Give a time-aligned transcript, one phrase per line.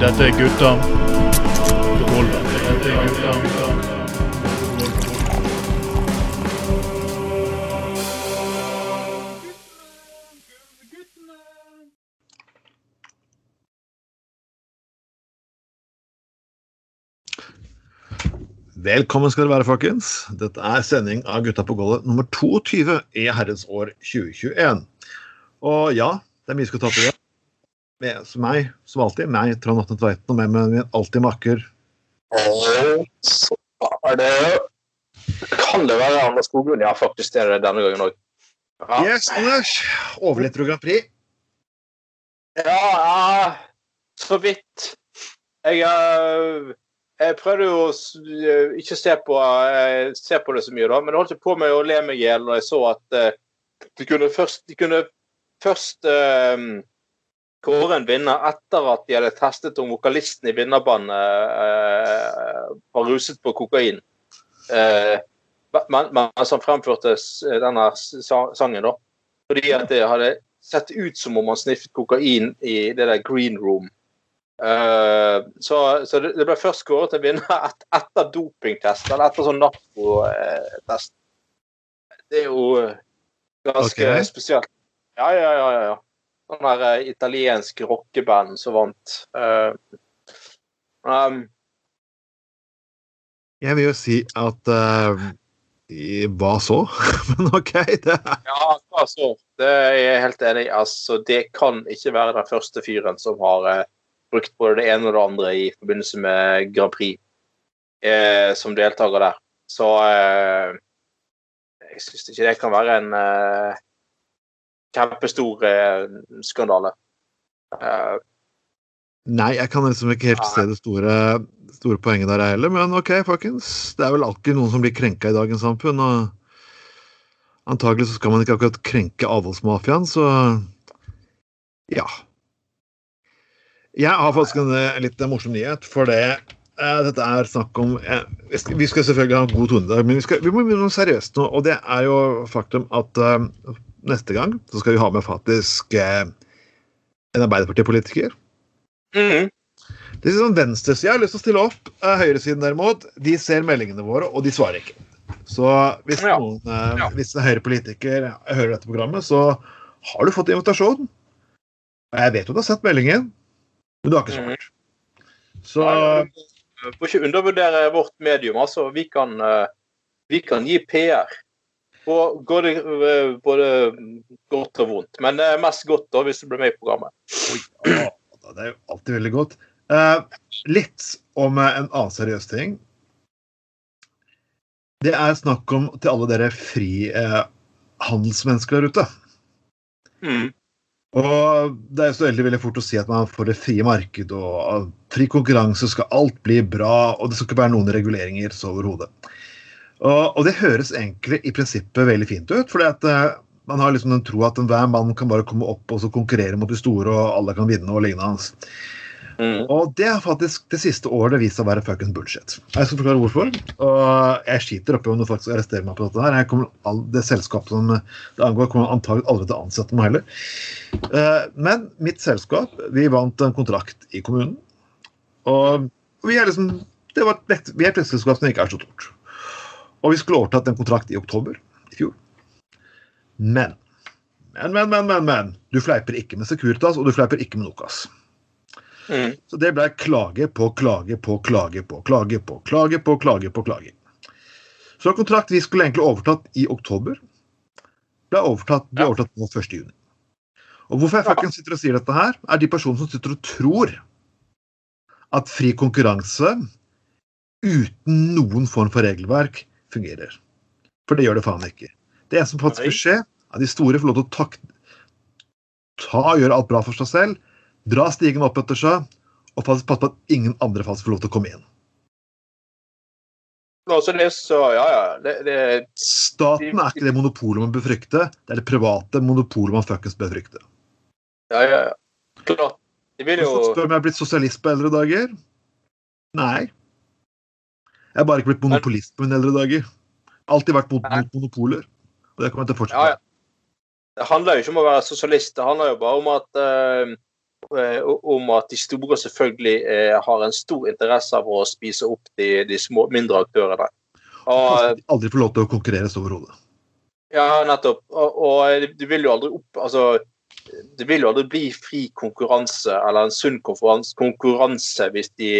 [0.00, 0.70] Dette er gutta.
[2.76, 3.30] Dette er gutta.
[18.76, 20.26] Velkommen skal dere være, folkens.
[20.36, 24.84] Dette er sending av Gutta på gulvet nummer 22 i herrens år 2021.
[25.64, 27.16] Og ja, det er mye vi skal ta til det.
[28.04, 31.62] Med som meg, som alltid, meg, Trond Atne Tveiten, og med meg min alltid makker
[33.24, 33.56] Så
[34.10, 34.32] er det
[35.62, 36.84] Kan det være Anders Skoglund?
[36.84, 38.16] Ja, faktisk det er det denne gangen òg.
[38.84, 38.98] Ja.
[39.06, 39.72] Yes, Anders!
[40.20, 41.08] Overlevde du Grand Prix?
[42.56, 43.48] ja, ja,
[44.20, 44.84] så vidt.
[45.64, 46.70] Jeg, eh,
[47.20, 51.00] jeg prøvde jo å eh, ikke se på, eh, se på det så mye, da,
[51.00, 53.18] men jeg holdt på med å le meg i hjel når jeg så at
[54.00, 55.02] de kunne først, de kunne
[55.64, 56.56] først eh,
[57.66, 63.40] kåre en vinner etter at de hadde testet om vokalisten i vinnerbandet eh, var ruset
[63.42, 63.98] på kokain.
[64.70, 65.16] Eh,
[65.92, 67.16] men- mens han fremførte
[67.60, 67.90] denne
[68.54, 68.94] sangen, da.
[69.50, 73.58] Fordi at det hadde sett ut som om han sniffet kokain i det der green
[73.58, 73.90] room.
[74.62, 79.60] Eh, så så det, ble først skåret en vinner et, etter dopingtest, eller etter sånn
[79.60, 81.12] narkotest.
[82.32, 82.96] Det er jo eh,
[83.68, 84.24] ganske okay.
[84.24, 84.70] spesielt.
[85.20, 85.68] Ja, ja, ja.
[85.72, 85.96] ja, ja.
[86.46, 89.14] Sånn der eh, italiensk rockeband som vant.
[89.34, 89.72] Eh,
[91.06, 91.42] um,
[93.64, 95.24] Jeg vil jo si at uh,
[96.38, 96.78] Hva så?
[97.32, 97.72] Men OK,
[98.04, 99.32] det er Ja, hva så?
[99.58, 100.74] Det er jeg helt enig i.
[100.82, 103.86] Altså, det kan ikke være den første fyren som har uh,
[104.34, 107.18] brukt både det ene og det andre i forbindelse med Grand Prix
[108.06, 109.42] uh, som deltaker der.
[109.66, 113.14] Så jeg syns ikke det kan være en
[114.96, 116.06] kjempestor eh,
[116.46, 116.96] skandale.
[117.76, 118.16] Uh,
[119.26, 121.12] Nei, jeg kan liksom ikke helt se det store,
[121.74, 123.68] store poenget der heller, men OK, folkens.
[123.98, 126.28] Det er vel alltid noen som blir krenka i dagens samfunn, og
[127.66, 130.28] antagelig så skal man ikke akkurat krenke avholdsmafiaen, så
[131.90, 132.06] ja.
[133.98, 137.96] Jeg har faktisk en eh, litt morsom nyhet, for det eh, dette er snakk om
[137.98, 140.62] eh, vi skal, selvfølgelig ha en god tone i dag, men vi, skal, vi må
[140.66, 142.18] begynne seriøst nå, og det er jo
[142.50, 143.74] faktum at eh,
[144.06, 146.24] neste gang så skal vi ha med faktisk eh,
[147.36, 148.32] en Arbeiderpartipolitiker.
[149.14, 149.50] mhm.
[150.22, 151.90] Det er sånn Venstresida har lyst til å stille opp.
[152.02, 154.96] Eh, Høyresiden derimot, de ser meldingene våre, og de svarer ikke.
[155.44, 155.66] Så
[156.08, 156.38] hvis Ja.
[156.38, 157.10] noen eh, Ja.
[157.10, 159.58] hvis en Høyre-politiker hører dette programmet, så
[160.02, 161.06] har du fått invitasjon.
[162.16, 163.30] Jeg vet jo du har sett meldingen,
[164.02, 164.70] men du har ikke svart.
[165.62, 166.24] Så Ja,
[167.00, 168.56] Får ikke undervurdere vårt medium.
[168.56, 168.92] altså.
[168.92, 169.66] Vi kan, eh,
[170.28, 171.26] vi kan gi PR.
[172.06, 172.74] Og går det
[173.42, 173.66] både
[174.52, 175.18] godt og vondt.
[175.24, 177.10] Men det er mest godt da, hvis du blir med i programmet.
[177.86, 178.10] ja,
[178.52, 179.52] det er jo alltid veldig godt.
[179.90, 180.18] Eh,
[180.70, 181.00] litt
[181.38, 182.70] om eh, en annen seriøs ting.
[185.04, 189.04] Det er snakk om til alle dere frihandelsmennesker der ute.
[190.24, 190.46] Mm.
[191.16, 191.40] Og
[191.94, 194.28] det er jo så veldig, veldig fort å si at man får det frie marked
[194.36, 198.66] og fri konkurranse skal alt bli bra, og det skal ikke være noen reguleringer så
[198.74, 199.08] overhodet.
[200.04, 203.38] Og, og det høres egentlig i prinsippet veldig fint ut, fordi at uh,
[203.70, 206.58] man har liksom den tro at enhver mann kan bare komme opp og så konkurrere
[206.60, 208.52] mot de store, og alle kan vinne og lignende hans.
[209.36, 209.66] Mm.
[209.68, 212.56] Og det har faktisk det siste året vist seg å være fucking bullshit.
[212.72, 213.50] Jeg skal forklare hvorfor.
[213.84, 216.38] Og jeg skiter oppi om du faktisk arresterer meg på dette her.
[216.40, 220.08] Jeg kommer, all, det selskapet som det angår, kommer antagelig aldri til å ansette meg
[220.08, 220.40] heller.
[221.10, 224.56] Uh, Men mitt selskap, vi vant en kontrakt i kommunen.
[225.46, 225.90] Og
[226.26, 226.78] vi er liksom
[227.16, 229.10] det var et, Vi er et vekstselskap som ikke er så stort.
[230.06, 231.58] Og vi skulle overtatt en kontrakt i oktober
[231.90, 232.14] i fjor.
[233.36, 233.74] Men
[234.56, 235.50] Men, men, men, men, men.
[235.74, 238.06] Du fleiper ikke med Securitas, og du fleiper ikke med Nokas.
[239.10, 239.34] Mm.
[239.50, 243.64] Så det ble klage på klage på klage på klage på klage på klage på
[243.66, 243.92] klage.
[244.98, 247.20] Så kontrakt vi skulle egentlig overtatt i oktober,
[248.32, 249.68] ble overtatt, ble overtatt nå 1.
[249.76, 249.92] juni.
[250.88, 253.44] Og hvorfor jeg fucking sitter og sier dette her, er de personene som sitter og
[253.44, 253.92] tror
[255.36, 256.56] at fri konkurranse
[257.66, 260.32] uten noen form for regelverk fungerer.
[261.06, 261.90] For det gjør det faen ikke.
[262.34, 264.58] Det som faktisk vil skje, er at de store får lov til å tak
[266.02, 267.38] ta og gjøre alt bra for seg selv,
[267.88, 269.06] dra stigen opp etter seg,
[269.56, 271.64] og passe på at ingen andre faktisk får lov til å komme inn.
[273.86, 275.02] Nå, så det, så, ja, ja.
[275.22, 275.58] Det, det,
[276.02, 280.18] Staten er ikke det monopolet man bør frykte, det er det private monopolet man fuckings
[280.18, 280.58] bør frykte.
[281.54, 281.94] ja, ja, ja.
[282.46, 282.80] Klart.
[283.16, 285.30] De vil jo spør om jeg er blitt sosialist på eldre dager.
[286.36, 286.66] Nei.
[288.16, 289.88] Jeg har bare ikke blitt monopolist på mine eldre dager.
[290.48, 291.82] Alltid vært mot, mot monopoler.
[292.36, 293.12] Og det kommer jeg til å fortsette med.
[293.12, 293.22] ja.
[294.16, 297.10] Det handler jo ikke om å være sosialist, det handler jo bare om at eh,
[298.32, 302.64] om at de store selvfølgelig eh, har en stor interesse av å spise opp de,
[302.64, 303.90] de små, mindre aktørene.
[304.48, 306.56] Og, Aldri få lov til å konkurrere så overhodet.
[307.36, 308.00] ja, nettopp.
[308.08, 310.06] Og, og det vil jo aldri opp Altså,
[310.96, 315.50] det vil jo aldri bli fri konkurranse eller en sunn konkurranse, konkurranse hvis de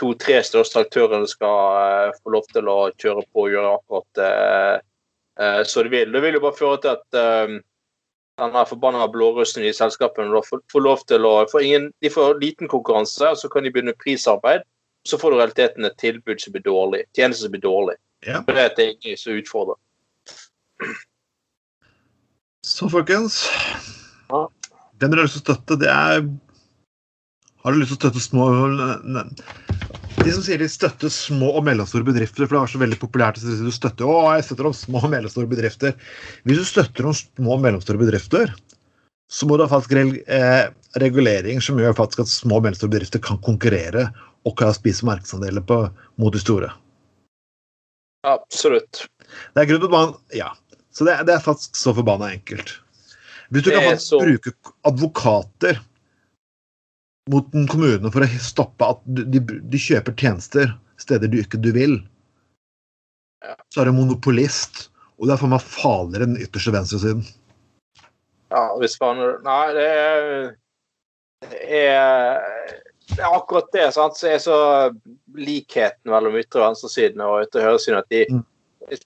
[0.00, 4.74] to-tre største aktørene skal eh, få lov til å kjøre på og gjøre akkurat eh,
[5.40, 6.12] eh, så de vil.
[6.12, 7.18] Det vil jo bare føre til at
[8.36, 12.68] denne forbanna blårussen i selskapene får, får lov til å får ingen, De får liten
[12.68, 14.66] konkurranse, og så kan de begynne prisarbeid.
[15.06, 17.04] Så får du i realiteten et tilbud som blir dårlig.
[17.16, 17.96] tjenester som blir dårlig.
[18.26, 18.42] Ja.
[18.42, 19.78] For det er det ingen som utfordrer.
[22.66, 23.46] Så folkens
[24.26, 24.48] Ja.
[24.98, 26.24] Den dere har lyst til å støtte, det er
[27.66, 28.44] Har du lyst til å støtte små
[30.22, 33.40] De som sier de støtter små og mellomstore bedrifter, for det er så veldig populært
[33.40, 35.96] å si du støtter å, jeg støtter om små og mellomstore bedrifter.
[36.46, 38.52] Hvis du støtter om små og mellomstore bedrifter,
[39.26, 43.42] så må du ha faktisk eh, som gjør faktisk at små og mellomstore bedrifter kan
[43.42, 44.06] konkurrere
[44.46, 45.80] og kan spise markedsandeler på,
[46.22, 46.70] mot de store.
[48.30, 49.08] Absolutt.
[49.58, 50.52] Det er grunn til at man Ja.
[50.94, 52.76] Så det, det er faktisk så forbanna enkelt.
[53.50, 54.54] Hvis du kan faktisk så- bruke
[54.86, 55.82] advokater
[57.30, 60.70] mot en kommune for å stoppe at de, de, kjøper tjenester
[61.00, 61.98] steder du ikke du vil,
[63.74, 64.88] så er du monopolist,
[65.18, 67.24] og det er for meg farligere enn den ytterste venstresiden.
[68.52, 70.26] Ja, hvis man Nei, det er
[71.42, 72.44] Det er,
[73.10, 74.58] det er akkurat det sant, Så er så
[75.36, 77.98] likheten mellom ytre- og venstresiden og ytre- og høyresiden.
[77.98, 78.44] At de, Mm.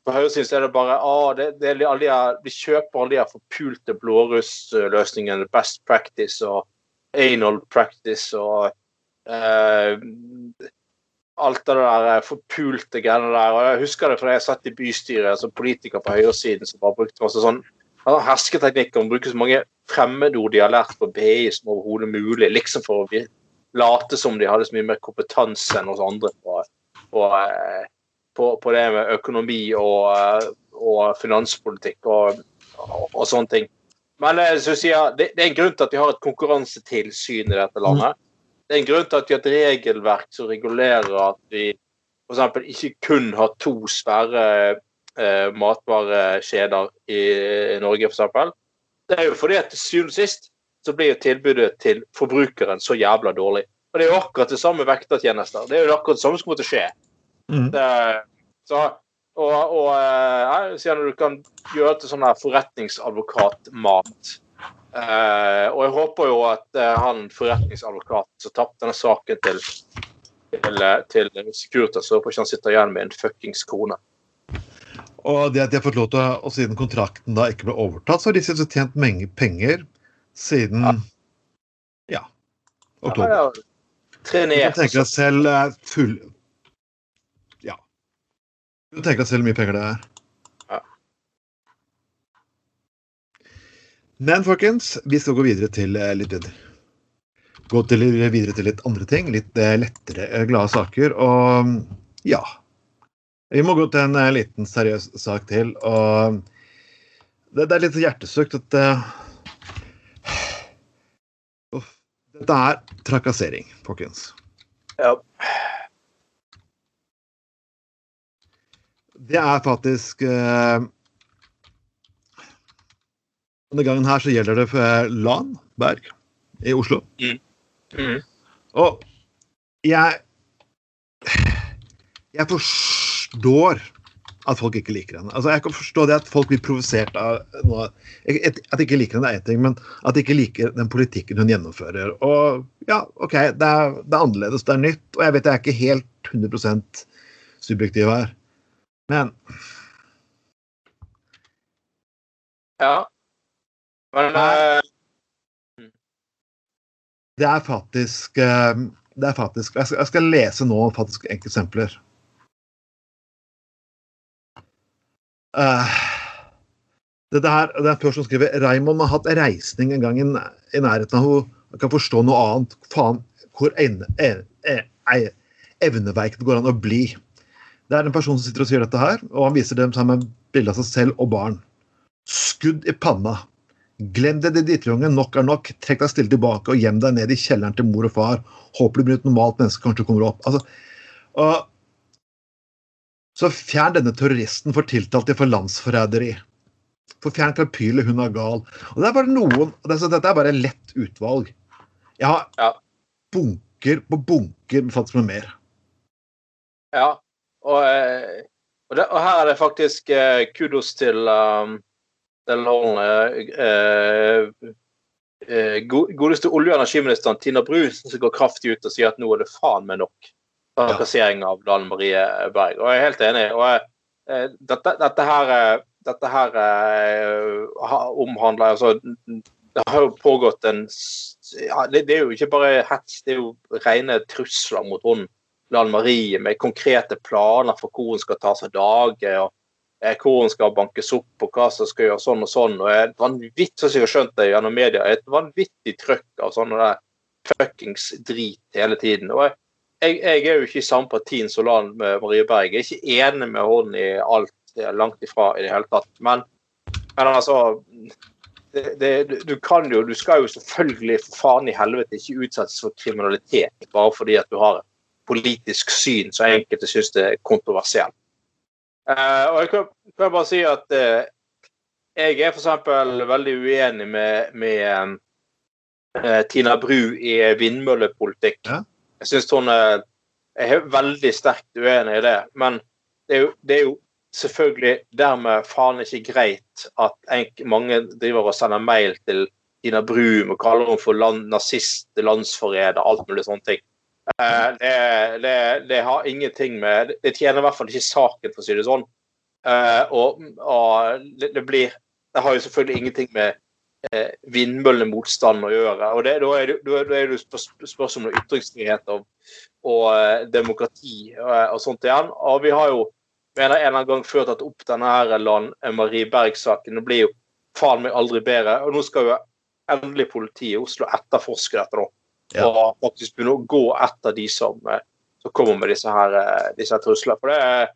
[0.05, 3.25] på høyresiden er det bare ah, det, det er alle de, De kjøper alle de
[3.33, 6.67] forpulte blårussløsningene, best practice og
[7.17, 8.71] anal practice og
[9.29, 9.97] eh,
[11.41, 13.57] alt det der forpulte greiene der.
[13.57, 16.99] og Jeg husker det fra jeg satt i bystyret som politiker på høyresiden som bare
[17.01, 17.63] brukte masse sånn
[18.07, 22.49] han hersketeknikker og bruker så mange fremmedord de har lært på BI som overhodet mulig,
[22.49, 23.25] liksom for å
[23.77, 26.63] late som de hadde så mye mer kompetanse enn oss andre på,
[27.13, 27.85] på, eh,
[28.37, 30.49] på, på det med økonomi og, eh,
[30.81, 32.41] og finanspolitikk og,
[32.81, 33.69] og, og sånne ting.
[34.21, 36.25] Men eh, så sier jeg, det, det er en grunn til at vi har et
[36.25, 38.19] konkurransetilsyn i dette landet.
[38.69, 41.73] Det er en grunn til at vi har et regelverk som regulerer at vi
[42.31, 42.77] f.eks.
[42.77, 44.45] ikke kun har to svære
[45.19, 47.21] eh, matvarekjeder i,
[47.75, 48.55] i Norge, f.eks.
[49.11, 50.51] Det er jo fordi at til syvende og sist
[50.87, 53.65] så blir jo tilbudet til forbrukeren så jævla dårlig.
[53.91, 55.67] Og det er jo akkurat det samme vektertjenester.
[55.69, 56.85] Det er jo akkurat det samme som å skje.
[57.51, 57.67] Mm.
[57.75, 57.87] Det,
[58.71, 58.85] så,
[59.41, 61.41] og, og eh, sier når du kan
[61.75, 64.37] gjøre til sånn her forretningsadvokatmat.
[64.91, 69.61] Eh, og jeg håper jo at eh, han forretningsadvokaten som tapte denne saken til
[70.51, 73.99] til, eh, til Securitas, så håper ikke han sitter igjen med en fuckings kone.
[75.29, 78.23] Og det at de har fått lov til å, siden kontrakten da ikke ble overtatt,
[78.23, 79.85] så har de sett tjent mange penger
[80.35, 80.95] siden Ja.
[82.17, 82.23] ja,
[83.03, 83.29] oktober.
[83.29, 84.19] ja, ja.
[84.25, 84.75] trenert.
[84.75, 85.51] kan tenke deg selv
[85.87, 86.17] full.
[88.91, 89.99] Du tenker tenke deg selv hvor mye penger det er.
[90.71, 90.81] Ja.
[94.19, 96.51] Men folkens, vi skal gå videre til litt videre
[97.71, 99.29] Gå til, videre til litt andre ting.
[99.31, 101.15] Litt eh, lettere, eh, glade saker.
[101.15, 101.71] Og
[102.27, 102.43] ja.
[103.55, 105.71] Vi må gå til en eh, liten seriøs sak til.
[105.87, 106.41] Og
[107.55, 108.79] det, det er litt hjertesøkt at
[111.79, 111.87] uh,
[112.41, 114.33] Dette er trakassering, folkens.
[114.99, 115.15] Ja.
[119.29, 120.87] Det er faktisk eh,
[123.71, 126.09] Denne gangen her så gjelder det for Lan Berg
[126.65, 127.03] i Oslo.
[127.21, 128.21] Mhm.
[128.79, 129.03] Og
[129.85, 130.21] jeg
[132.33, 133.81] Jeg forstår
[134.49, 135.33] at folk ikke liker henne.
[135.35, 137.91] Altså, Jeg kan forstå det at folk blir provosert av noe
[138.27, 141.39] At de ikke liker henne, er én ting, men at de ikke liker den politikken
[141.39, 142.17] hun gjennomfører.
[142.25, 145.53] Og ja, OK, det er, det er annerledes, det er nytt, og jeg vet jeg
[145.53, 147.07] er ikke helt 100
[147.61, 148.33] subjektiv her.
[149.11, 149.33] Men
[152.81, 152.95] ja.
[154.15, 154.81] Men eh,
[157.41, 158.87] det er faktisk eh,
[159.17, 161.93] Det er faktisk Jeg skal, jeg skal lese nå faktisk eksempler.
[165.51, 165.87] Uh,
[167.35, 170.23] dette her, det er en person som skriver Raymond har hatt reisning en gang i,
[170.23, 171.57] i nærheten av henne.
[171.75, 172.77] Jeg kan forstå noe annet.
[172.95, 173.19] Faen,
[173.59, 175.35] hvor evne, e- e- e-
[175.83, 177.03] evneveik det går an å bli.
[177.91, 180.21] Det er en person som sitter og sier dette her, og han viser dem sammen
[180.21, 181.57] med bilde av seg selv og barn.
[182.31, 183.35] Skudd i panna.
[184.15, 185.11] Glem det, det drittunge.
[185.13, 185.73] Nok er nok.
[185.83, 188.45] Trekk deg stille tilbake og gjem deg ned i kjelleren til mor og far.
[188.79, 190.39] Håper du blir et normalt menneske, kanskje kommer opp.
[190.49, 190.63] Altså,
[191.41, 191.67] og,
[193.41, 196.31] så fjern denne terroristen for tiltalt for landsforræderi.
[197.21, 198.63] For fjern Karpyle, hun er gal.
[198.95, 201.51] Og det er bare noen og Dette er bare lett utvalg.
[202.21, 202.73] Jeg har Ja.
[203.33, 205.53] bunker på bunker med faktisk med mer.
[206.93, 207.19] Ja.
[207.71, 208.43] Og, eh,
[208.91, 211.77] og, det, og her er det faktisk eh, kudos til um,
[212.51, 214.51] den eh,
[215.47, 219.31] eh, godeste olje- og energiministeren Tina Bru som går kraftig ut og sier at nå
[219.35, 220.33] er det faen meg nok
[220.81, 222.25] av plassering av Dan Marie
[222.55, 222.81] Berg.
[222.81, 223.47] Og jeg er helt enig.
[223.53, 226.59] og jeg, dette, dette her, dette her
[228.25, 230.87] omhandler altså Det har jo pågått en
[231.61, 235.27] ja, det, det er jo ikke bare hets, det er jo rene trusler mot hun
[235.71, 239.53] Lan Marie med konkrete planer for hvor hun skal ta seg dager, og
[240.05, 242.77] eh, hvor hun skal bankes opp og hva som skal gjøre sånn og sånn.
[242.81, 246.81] og Et vanvittig, som jeg har skjønt det gjennom media, et vanvittig trøkk av sånne
[246.81, 247.01] der
[247.51, 249.31] fuckings drit hele tiden.
[249.31, 249.51] og
[250.01, 252.73] jeg, jeg er jo ikke i samme parti som Lan Marie Berg.
[252.73, 254.55] Jeg er ikke enig med henne i alt.
[254.95, 256.07] Langt ifra i det hele tatt.
[256.23, 256.45] Men,
[257.17, 257.57] men altså
[258.73, 262.79] det, det, du kan jo, du skal jo selvfølgelig for faen i helvete ikke utsettes
[262.85, 264.87] for kriminalitet bare fordi at du har et
[265.31, 268.17] politisk syn som enkelte syns er kontroversielt.
[269.11, 271.23] Uh, og jeg kan, kan bare si at uh,
[272.19, 272.69] jeg er f.eks.
[273.31, 275.17] veldig uenig med, med
[276.19, 278.61] uh, Tina Bru i vindmøllepolitikk.
[278.67, 278.83] Ja.
[279.23, 280.03] Jeg syns hun er
[280.61, 282.39] er veldig sterkt uenig i det.
[282.59, 282.81] Men
[283.29, 283.95] det er jo, det er jo
[284.37, 289.47] selvfølgelig dermed faen ikke greit at enk, mange driver og sender mail til
[289.85, 293.83] Tina Bru og kaller henne for land, nazist, landsforræder, alt mulig sånne ting.
[294.29, 298.63] Eh, det, det, det har ingenting med Det tjener i hvert fall ikke saken, for
[298.63, 299.07] å si det sånn.
[299.67, 301.93] Uh, og og det, det blir
[302.33, 303.59] Det har jo selvfølgelig ingenting med
[304.09, 306.13] uh, vindmøllemotstand å gjøre.
[306.15, 309.27] og Da er det, da jo spørs- spørsmål om ytringsfrihet og,
[309.85, 312.31] og eh, demokrati eh, og sånt igjen.
[312.31, 313.09] Og vi har jo
[313.59, 317.01] mener en eller annen gang før tatt opp denne her Lan Marie Berg-saken.
[317.01, 317.33] Det blir jo
[317.77, 318.79] faen meg aldri bedre.
[318.87, 319.39] Og nå skal jo
[319.91, 322.07] endelig politiet i Oslo etterforske dette nå.
[322.55, 322.67] Ja.
[322.67, 325.03] Og faktisk begynne å gå etter de som, eh,
[325.43, 327.39] som kommer med disse her, eh, disse her truslene.
[327.41, 327.89] For det er,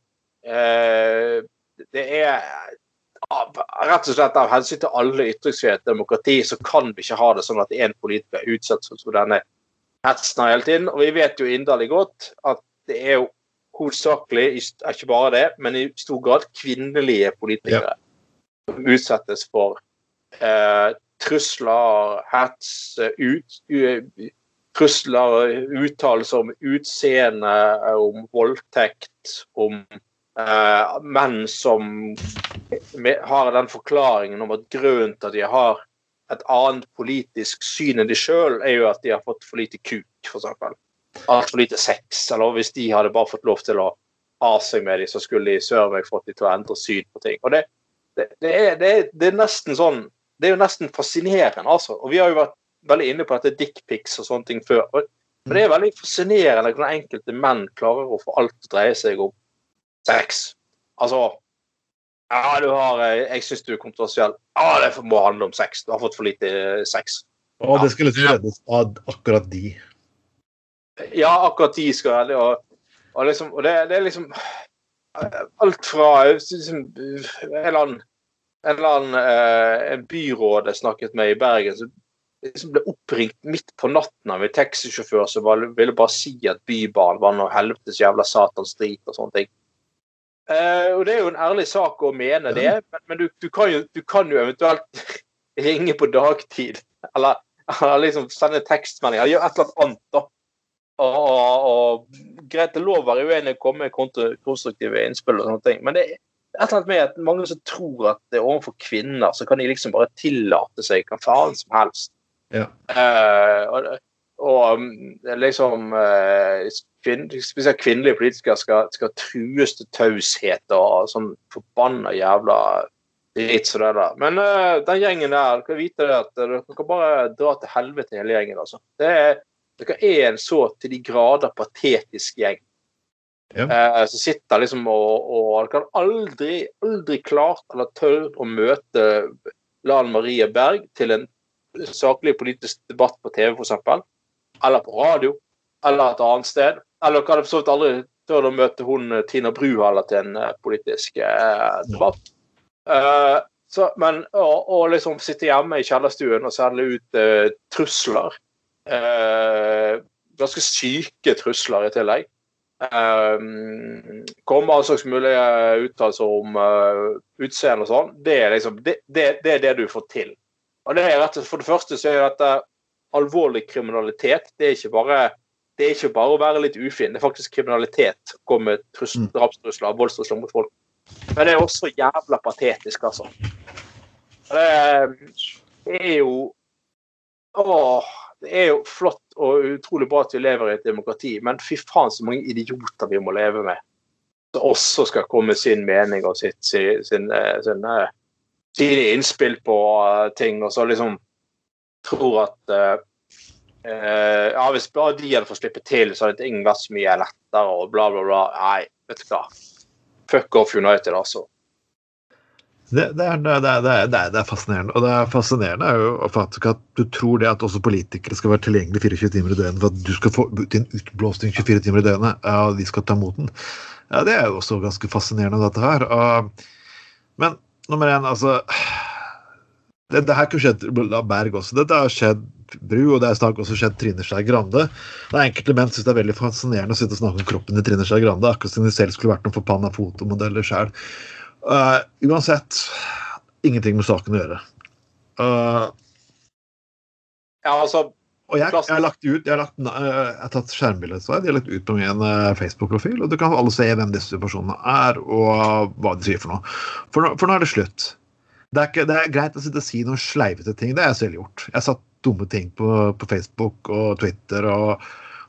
[0.44, 1.42] eh,
[1.92, 2.42] det er
[3.30, 3.56] av-
[3.88, 7.32] Rett og slett av hensyn til alle ytringsfrihet og demokrati, så kan vi ikke ha
[7.34, 9.40] det sånn at en politiker utsettes for denne
[10.04, 10.88] hetsen hele tiden.
[10.88, 13.30] Og vi vet jo inderlig godt at det er jo
[13.78, 17.94] hovedsakelig, ikke bare det, men i stor grad kvinnelige politikere
[18.68, 19.80] som utsettes for
[20.40, 24.30] eh, trusler, hets, ut, u,
[24.78, 25.54] trusler,
[25.84, 27.54] uttalelser om utseende,
[27.94, 29.84] om voldtekt, om
[30.38, 32.14] eh, menn som
[33.22, 35.82] har den forklaringen om at grunnen til at de har
[36.32, 39.78] et annet politisk syn enn de sjøl, er jo at de har fått for lite
[39.84, 40.74] kuk, f.eks.
[41.30, 42.24] Altfor lite sex.
[42.34, 43.92] Eller hvis de hadde bare fått lov til å
[44.42, 47.06] ha seg med dem, så skulle de søren meg fått dem til å endre syn
[47.12, 47.38] på ting.
[47.44, 47.64] Og det,
[48.18, 50.04] det, det, er, det er nesten sånn
[50.40, 51.94] Det er jo nesten fascinerende, altså.
[51.94, 52.56] Og vi har jo vært
[52.88, 54.84] veldig inne på dette dickpics og sånne ting før.
[54.92, 55.08] Og,
[55.52, 59.20] det er veldig fascinerende hvordan enkelte menn klarer å få alt til å dreie seg
[59.20, 59.32] om
[60.08, 60.54] sex.
[61.00, 61.34] Altså
[62.32, 64.32] Ja, du har eh, Jeg syns du er kontroversiell.
[64.56, 65.84] Ja, det må handle om sex.
[65.84, 67.20] Du har fått for lite eh, sex.
[67.64, 69.74] Og det skal liksom reddes av akkurat de.
[71.12, 72.62] Ja, akkurat de skal det, og,
[73.14, 78.00] og, liksom, og det, det er liksom eh, Alt fra liksom, en eller annen,
[78.64, 81.92] en, eller annen eh, en byråd jeg snakket med i Bergen, som
[82.44, 85.46] liksom ble oppringt midt på natten av en taxisjåfør som
[85.76, 89.52] ville bare si at Bybanen var noe helvetes jævla satans drit og sånne ting.
[90.50, 93.48] Eh, og Det er jo en ærlig sak å mene det, men, men du, du,
[93.48, 95.04] kan jo, du kan jo eventuelt
[95.66, 96.82] ringe på dagtid.
[97.14, 97.40] Eller,
[97.78, 99.32] eller liksom sende tekstmeldinger.
[99.32, 100.02] Gjør et eller annet annet.
[100.12, 100.26] da.
[101.02, 103.94] Og, og, og greit, det lov å være uenig og komme med
[104.46, 107.58] konstruktive innspill, og sånne ting, men det er et eller annet med at mange som
[107.66, 111.56] tror at det er overfor kvinner, så kan de liksom bare tillate seg hva faen
[111.58, 112.12] som helst.
[112.54, 112.68] Ja.
[112.94, 113.88] Eh, og,
[114.44, 114.88] og um,
[115.40, 116.66] liksom eh,
[117.04, 122.58] kvinn, Spesielt kvinnelige politikere skal, skal trues til taushet og sånn forbanna jævla
[123.34, 124.20] dritt som det der.
[124.20, 127.72] Men uh, den gjengen der, dere kan vite det at dere kan bare dra til
[127.72, 128.78] helvete hele gjengen, altså.
[129.00, 129.42] Det er,
[129.82, 132.62] dere er en så til de grader patetisk gjeng.
[133.54, 133.66] Ja.
[133.70, 139.04] Uh, som sitter liksom og, og dere kan aldri, aldri klart eller tørt å møte
[139.84, 141.26] Lan Marie Berg til en
[141.92, 144.04] saklig politisk debatt på TV, f.eks.
[144.64, 145.34] Eller på radio.
[145.86, 146.82] Eller et annet sted.
[147.04, 147.94] Eller dere hadde for så vidt aldri
[148.28, 152.32] tør å møte hun eh, Tina Bru heller til en eh, politisk eh, debatt.
[152.88, 153.38] Eh,
[153.74, 158.36] så, men å, liksom sitte hjemme i kjellerstuen og sende ut eh, trusler
[158.86, 159.98] eh,
[160.34, 162.24] Ganske syke trusler i tillegg.
[162.82, 165.44] Um, komme all slags mulige
[165.84, 168.08] uttalelser om uh, utseende og sånn.
[168.26, 170.32] Det er liksom det, det, det er det du får til.
[170.84, 172.50] Og det er rett og slett, For det første så er dette
[173.14, 174.50] alvorlig kriminalitet.
[174.58, 175.18] Det er ikke bare,
[175.78, 178.34] det er ikke bare å være litt ufin, det er faktisk kriminalitet.
[178.34, 179.30] å Komme med trus- Mm.
[179.32, 180.72] drapstrusler, voldstrusler mot folk.
[181.36, 183.28] Men det er også jævla patetisk, altså.
[184.50, 185.32] Det,
[185.84, 186.52] det er jo
[187.56, 188.02] Åh,
[188.42, 191.76] det er jo flott og utrolig bra at vi lever i et demokrati, men fy
[191.76, 193.78] faen så mange idioter vi må leve med.
[194.54, 197.84] Som også skal komme sin mening og sitt, sin, sin, eh, sin,
[198.76, 199.78] sine innspill på
[200.08, 201.18] eh, ting, og så liksom
[202.08, 202.96] tror at eh,
[203.90, 207.16] eh, Ja, hvis bare de hadde fått slippe til, så hadde ting vært så mye
[207.24, 208.44] lettere og bla, bla, bla.
[208.58, 209.44] Nei, vet du hva.
[210.30, 211.46] Fuck off United, altså.
[212.94, 214.92] Det, det, er, det, er, det, er, er, er fascinerende.
[214.94, 218.52] Og det er fascinerende er jo faktisk at du tror det at også politikere skal
[218.52, 222.02] være tilgjengelig 24 timer i døgnet for at du skal få en utblåsning 24 timer
[222.02, 223.48] i døgnet, og de skal ta imot den.
[224.12, 226.04] Ja, det er jo også ganske fascinerende, dette her.
[226.04, 226.68] Og,
[227.40, 227.56] men
[227.92, 228.58] nummer én, altså
[230.12, 230.84] det, det her kunne skjedd
[231.16, 231.76] av Berg også.
[231.80, 232.44] Dette har skjedd
[232.80, 234.86] Bru, og det har også skjedd Trine Skei Grande.
[235.30, 237.78] Det er Enkelte menn syns det er veldig fascinerende å sitte og snakke om kroppen
[237.78, 240.90] til Trine Skei Grande, akkurat som de selv skulle vært noen forpanna fotomodeller sjøl.
[241.64, 242.80] Uh, uansett,
[243.64, 244.58] ingenting med saken å gjøre.
[245.40, 245.92] Uh,
[247.64, 248.10] Ja, altså
[248.54, 251.40] og jeg, jeg har lagt ut, jeg har, lagt, uh, jeg har tatt skjermbildet av
[251.40, 254.12] det, jeg har lagt ut på min uh, Facebook-profil, og du kan alle se hvem
[254.14, 256.76] disse personene er, og hva de sier for noe.
[257.14, 258.12] For nå, for nå er det slutt.
[258.74, 261.12] Det er, ikke, det er greit å sitte og si noen sleivete ting, det har
[261.12, 261.66] jeg selv gjort.
[261.68, 265.02] Jeg har satt dumme ting på, på Facebook og Twitter og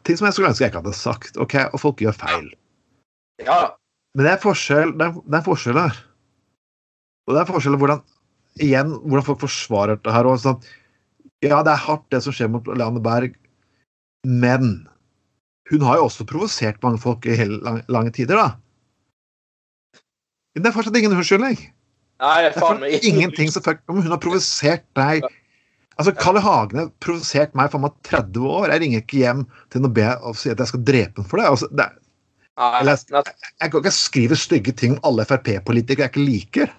[0.05, 1.39] ting som jeg skulle ønske jeg ikke hadde sagt.
[1.41, 2.49] ok, Og folk gjør feil.
[3.43, 3.75] Ja,
[4.15, 5.97] Men det er forskjell, det er, det er forskjell her.
[7.25, 8.03] Og det er forskjell hvordan
[8.63, 10.29] igjen, hvordan folk forsvarer det her.
[10.29, 10.61] Og sånn,
[11.51, 13.35] ja, det er hardt, det som skjer mot Leanne Berg,
[14.25, 14.75] men
[15.69, 18.49] hun har jo også provosert mange folk i hele lange, lange tider, da.
[20.55, 21.57] Det er fortsatt ingen unnskyldning.
[22.21, 25.25] nei, Det er faen meg ingenting som fuck, om Hun har provosert deg
[25.95, 28.71] Altså, Kalle Hagne provosert meg for meg 30 år.
[28.73, 31.39] Jeg ringer ikke hjem til henne og og sier at jeg skal drepe henne for
[31.39, 31.45] det.
[31.47, 31.93] Altså, det er,
[32.81, 33.31] eller-
[33.61, 36.73] jeg kan ikke skrive stygge ting om alle Frp-politikere jeg ikke liker.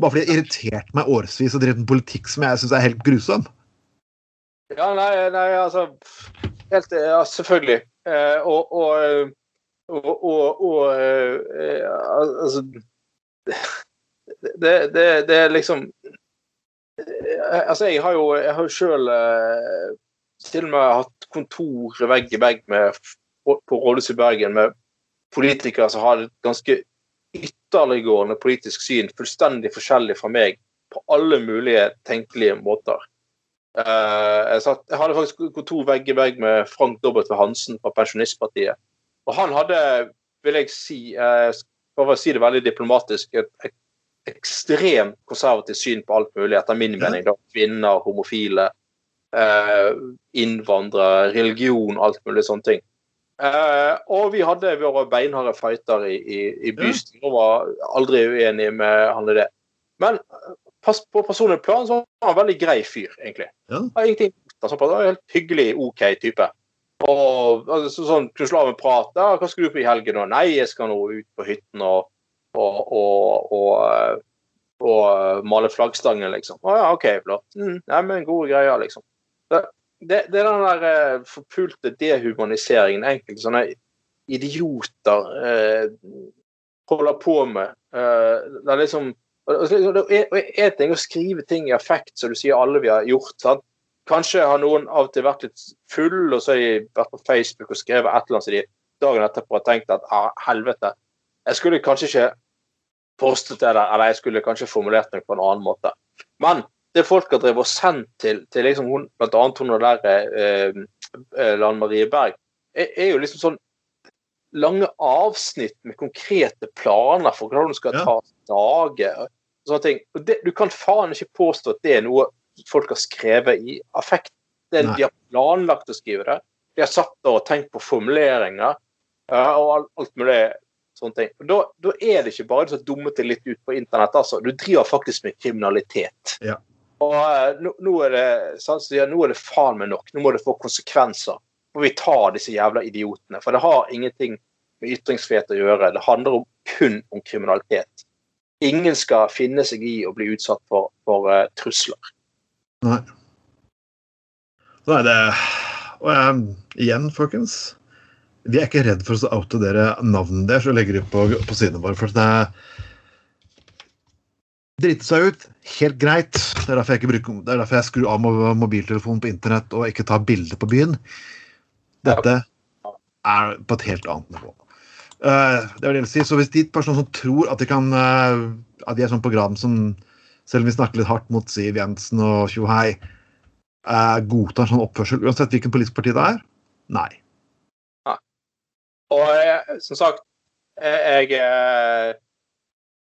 [0.00, 2.84] Bare fordi det irriterte irritert meg årevis og drevet en politikk som jeg syns er
[2.84, 3.46] helt grusom.
[4.74, 5.86] Ja, nei, nei, altså
[6.72, 7.82] Helt Ja, selvfølgelig.
[8.06, 9.28] Eh, og og, eh,
[9.88, 11.82] og, og eh,
[12.42, 12.64] Altså
[14.62, 15.84] det, det, det er liksom
[16.98, 19.94] eh, Altså, jeg har jo, jeg har jo sjøl eh,
[20.42, 22.98] til og med hatt kontor vegg i vegg med,
[23.46, 24.74] på Rådhuset i Bergen med
[25.34, 26.80] politikere som har et ganske
[27.36, 30.58] ytterliggående politisk syn, fullstendig forskjellig fra meg
[30.92, 33.00] på alle mulige tenkelige måter.
[33.76, 37.24] Eh, jeg, satt, jeg hadde faktisk kontor vegg i vegg med Frank W.
[37.36, 38.80] Hansen fra Pensjonistpartiet.
[39.28, 39.78] Og han hadde,
[40.46, 41.50] vil jeg si, eh,
[41.96, 43.74] for å si det veldig diplomatisk, et, et
[44.30, 47.24] ekstremt konservativt syn på alt mulig, etter min mening.
[47.26, 48.70] da, Kvinner, homofile,
[49.36, 49.92] eh,
[50.32, 52.84] innvandrere, religion, alt mulig sånne ting.
[53.36, 57.66] Eh, og vi hadde våre beinharde fighter i, i, i bystyret og var
[57.98, 59.50] aldri uenige med han i det.
[60.00, 60.16] Men
[61.12, 63.48] på personlig plan så var han en veldig grei fyr, egentlig.
[63.72, 63.82] Ja.
[63.96, 66.48] Han ingenting altså, Han var en helt hyggelig, OK type.
[67.06, 69.10] Og altså, sånn kunne slå av en prat.
[69.18, 70.26] Ja, 'Hva skal du på i helgen?' nå?
[70.30, 72.08] 'Nei, jeg skal nå ut på hytten og,
[72.56, 74.14] og, og, og, eh,
[74.80, 76.58] og eh, male flaggstangen', liksom.
[76.62, 77.44] 'Å ja, OK, flott.
[77.56, 79.04] Mm, nei, men gode greier', liksom.
[79.50, 79.66] Det,
[80.00, 83.66] det, det er den der eh, forpulte dehumaniseringen enkelte sånne
[84.26, 85.86] idioter eh,
[86.90, 87.76] holder på med.
[87.94, 89.12] Eh, det er liksom
[89.46, 90.28] og det
[90.58, 93.34] er- ting å skrive ting i affekt, som du sier alle vi har gjort.
[93.40, 93.64] sant?
[94.06, 97.24] Kanskje har noen av og til vært litt full, og så har de vært på
[97.26, 98.64] Facebook og skrevet et eller annet som de
[99.00, 100.92] dagen etterpå har tenkt at ah, helvete,
[101.46, 102.32] jeg skulle kanskje ikke
[103.18, 105.92] postet det der, eller jeg skulle kanskje formulert meg på en annen måte.
[106.40, 110.00] Men det folk har drevet og sendt til, til liksom hun, blant annet hun der
[110.06, 110.72] eh,
[111.36, 112.34] eh, Lan Marie Berg,
[112.74, 113.58] er, er jo liksom sånn
[114.56, 118.04] lange avsnitt med konkrete planer for hvordan du skal Ja.
[118.04, 119.26] ta dager.
[119.66, 120.02] Og Sånne ting.
[120.14, 122.28] Og det, du kan faen ikke påstå at det er noe
[122.70, 124.32] folk har skrevet i affekt.
[124.70, 126.38] Det, de har planlagt å skrive det.
[126.76, 128.76] De har satt der og tenkt på formuleringer
[129.32, 130.38] uh, og alt, alt mulig
[130.98, 131.30] sånne ting.
[131.42, 134.16] Og da, da er det ikke bare så dummet det litt ut på internett.
[134.16, 134.40] altså.
[134.40, 136.36] Du driver faktisk med kriminalitet.
[136.44, 136.58] Ja.
[137.04, 138.28] Og eh, nå, nå, er det,
[138.64, 140.08] sånn, så ja, nå er det faen meg nok.
[140.14, 141.38] Nå må det få konsekvenser.
[141.76, 143.42] Og vi tar disse jævla idiotene.
[143.44, 144.38] For det har ingenting
[144.80, 145.92] med ytringsfrihet å gjøre.
[145.92, 148.05] Det handler om, kun om kriminalitet.
[148.64, 152.12] Ingen skal finne seg i å bli utsatt for, for uh, trusler.
[152.86, 153.00] Nei.
[154.86, 155.18] Er det
[155.98, 156.42] Og jeg,
[156.84, 157.74] igjen, folkens
[158.46, 161.56] Vi er ikke redd for å oute dere navnene deres og legge det på, på
[161.58, 161.98] sidene våre.
[161.98, 162.52] For det er
[164.76, 165.44] Drite seg ut,
[165.78, 166.36] helt greit.
[166.36, 168.26] Det er derfor jeg, ikke bruker, det er derfor jeg skrur av
[168.60, 170.92] mobiltelefonen på internett og ikke tar bilder på byen.
[172.04, 172.34] Dette
[173.24, 174.52] er på et helt annet nivå.
[175.24, 176.24] Eh, det vil si.
[176.24, 178.52] Så hvis de personer som tror at de kan uh,
[178.86, 179.94] at de er sånn program som
[180.46, 182.98] selv om vi snakker litt hardt mot Siv Jensen og Tjohei,
[183.88, 186.42] uh, godtar sånn oppførsel, uansett hvilken politisk parti det er?
[186.94, 187.10] Nei.
[189.14, 190.24] Og jeg, som sagt,
[190.82, 192.16] jeg, jeg eh,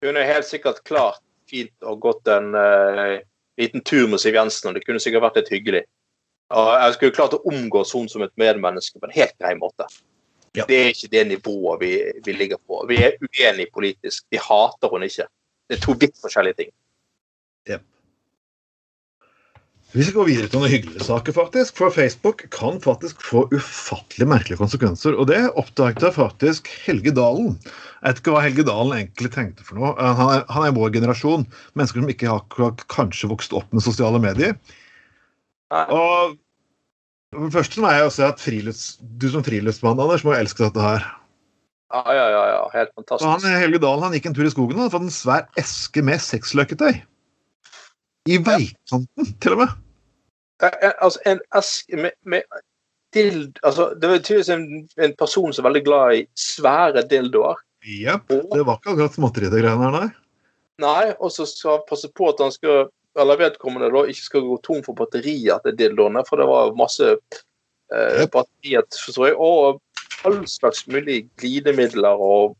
[0.03, 3.19] kunne helt sikkert klart fint og gått en eh,
[3.61, 5.83] liten tur med Siv Jensen, og det kunne sikkert vært litt hyggelig.
[6.57, 9.87] Og jeg skulle klart å omgås henne som et medmenneske på en helt grei måte.
[10.57, 10.67] Ja.
[10.69, 11.93] Det er ikke det nivået vi,
[12.25, 12.85] vi ligger på.
[12.89, 14.25] Vi er uenige politisk.
[14.31, 15.27] Vi hater hun ikke.
[15.69, 16.73] Det er to vidt forskjellige ting.
[19.93, 21.77] Vi skal gå videre til noen hyggelige saker, faktisk.
[21.77, 25.19] For Facebook kan faktisk få ufattelig merkelige konsekvenser.
[25.21, 27.59] Og det oppdaget faktisk Helge Dalen.
[28.01, 29.91] Jeg vet ikke hva Helge Dalen egentlig tenkte for noe.
[30.01, 31.45] Han er, han er vår generasjon.
[31.77, 34.57] Mennesker som ikke har kanskje vokst opp med sosiale medier.
[35.93, 36.39] Og
[37.33, 40.43] for det første må jeg jo si at frilufts, du som friluftsmann, Anders, må jo
[40.43, 41.07] elske dette her.
[41.93, 42.43] Ja, ja, ja.
[42.49, 42.61] ja.
[42.73, 43.57] Helt Så han, fantastisk.
[43.61, 46.23] Helge Dalen han gikk en tur i skogen og hadde fått en svær eske med
[46.25, 47.01] sexløketøy.
[48.31, 49.75] I veikanten, til og med.
[50.63, 52.47] Eh, Altså, en eske med, med
[53.17, 53.59] dild...
[53.63, 54.67] Altså, det var tydeligvis en,
[55.05, 57.61] en person som er veldig glad i svære dildoer.
[57.83, 58.29] Jepp.
[58.31, 60.09] Det var ikke akkurat småtteri, det greiene her, nei.
[60.85, 62.87] nei, og så skal han passe på at han skal
[63.21, 67.07] eller vedkommende da ikke skal gå tom for batterier til dildoene, for det var masse
[67.13, 69.81] eh, batterier, forstår jeg, og
[70.27, 72.57] all slags mulig glidemidler og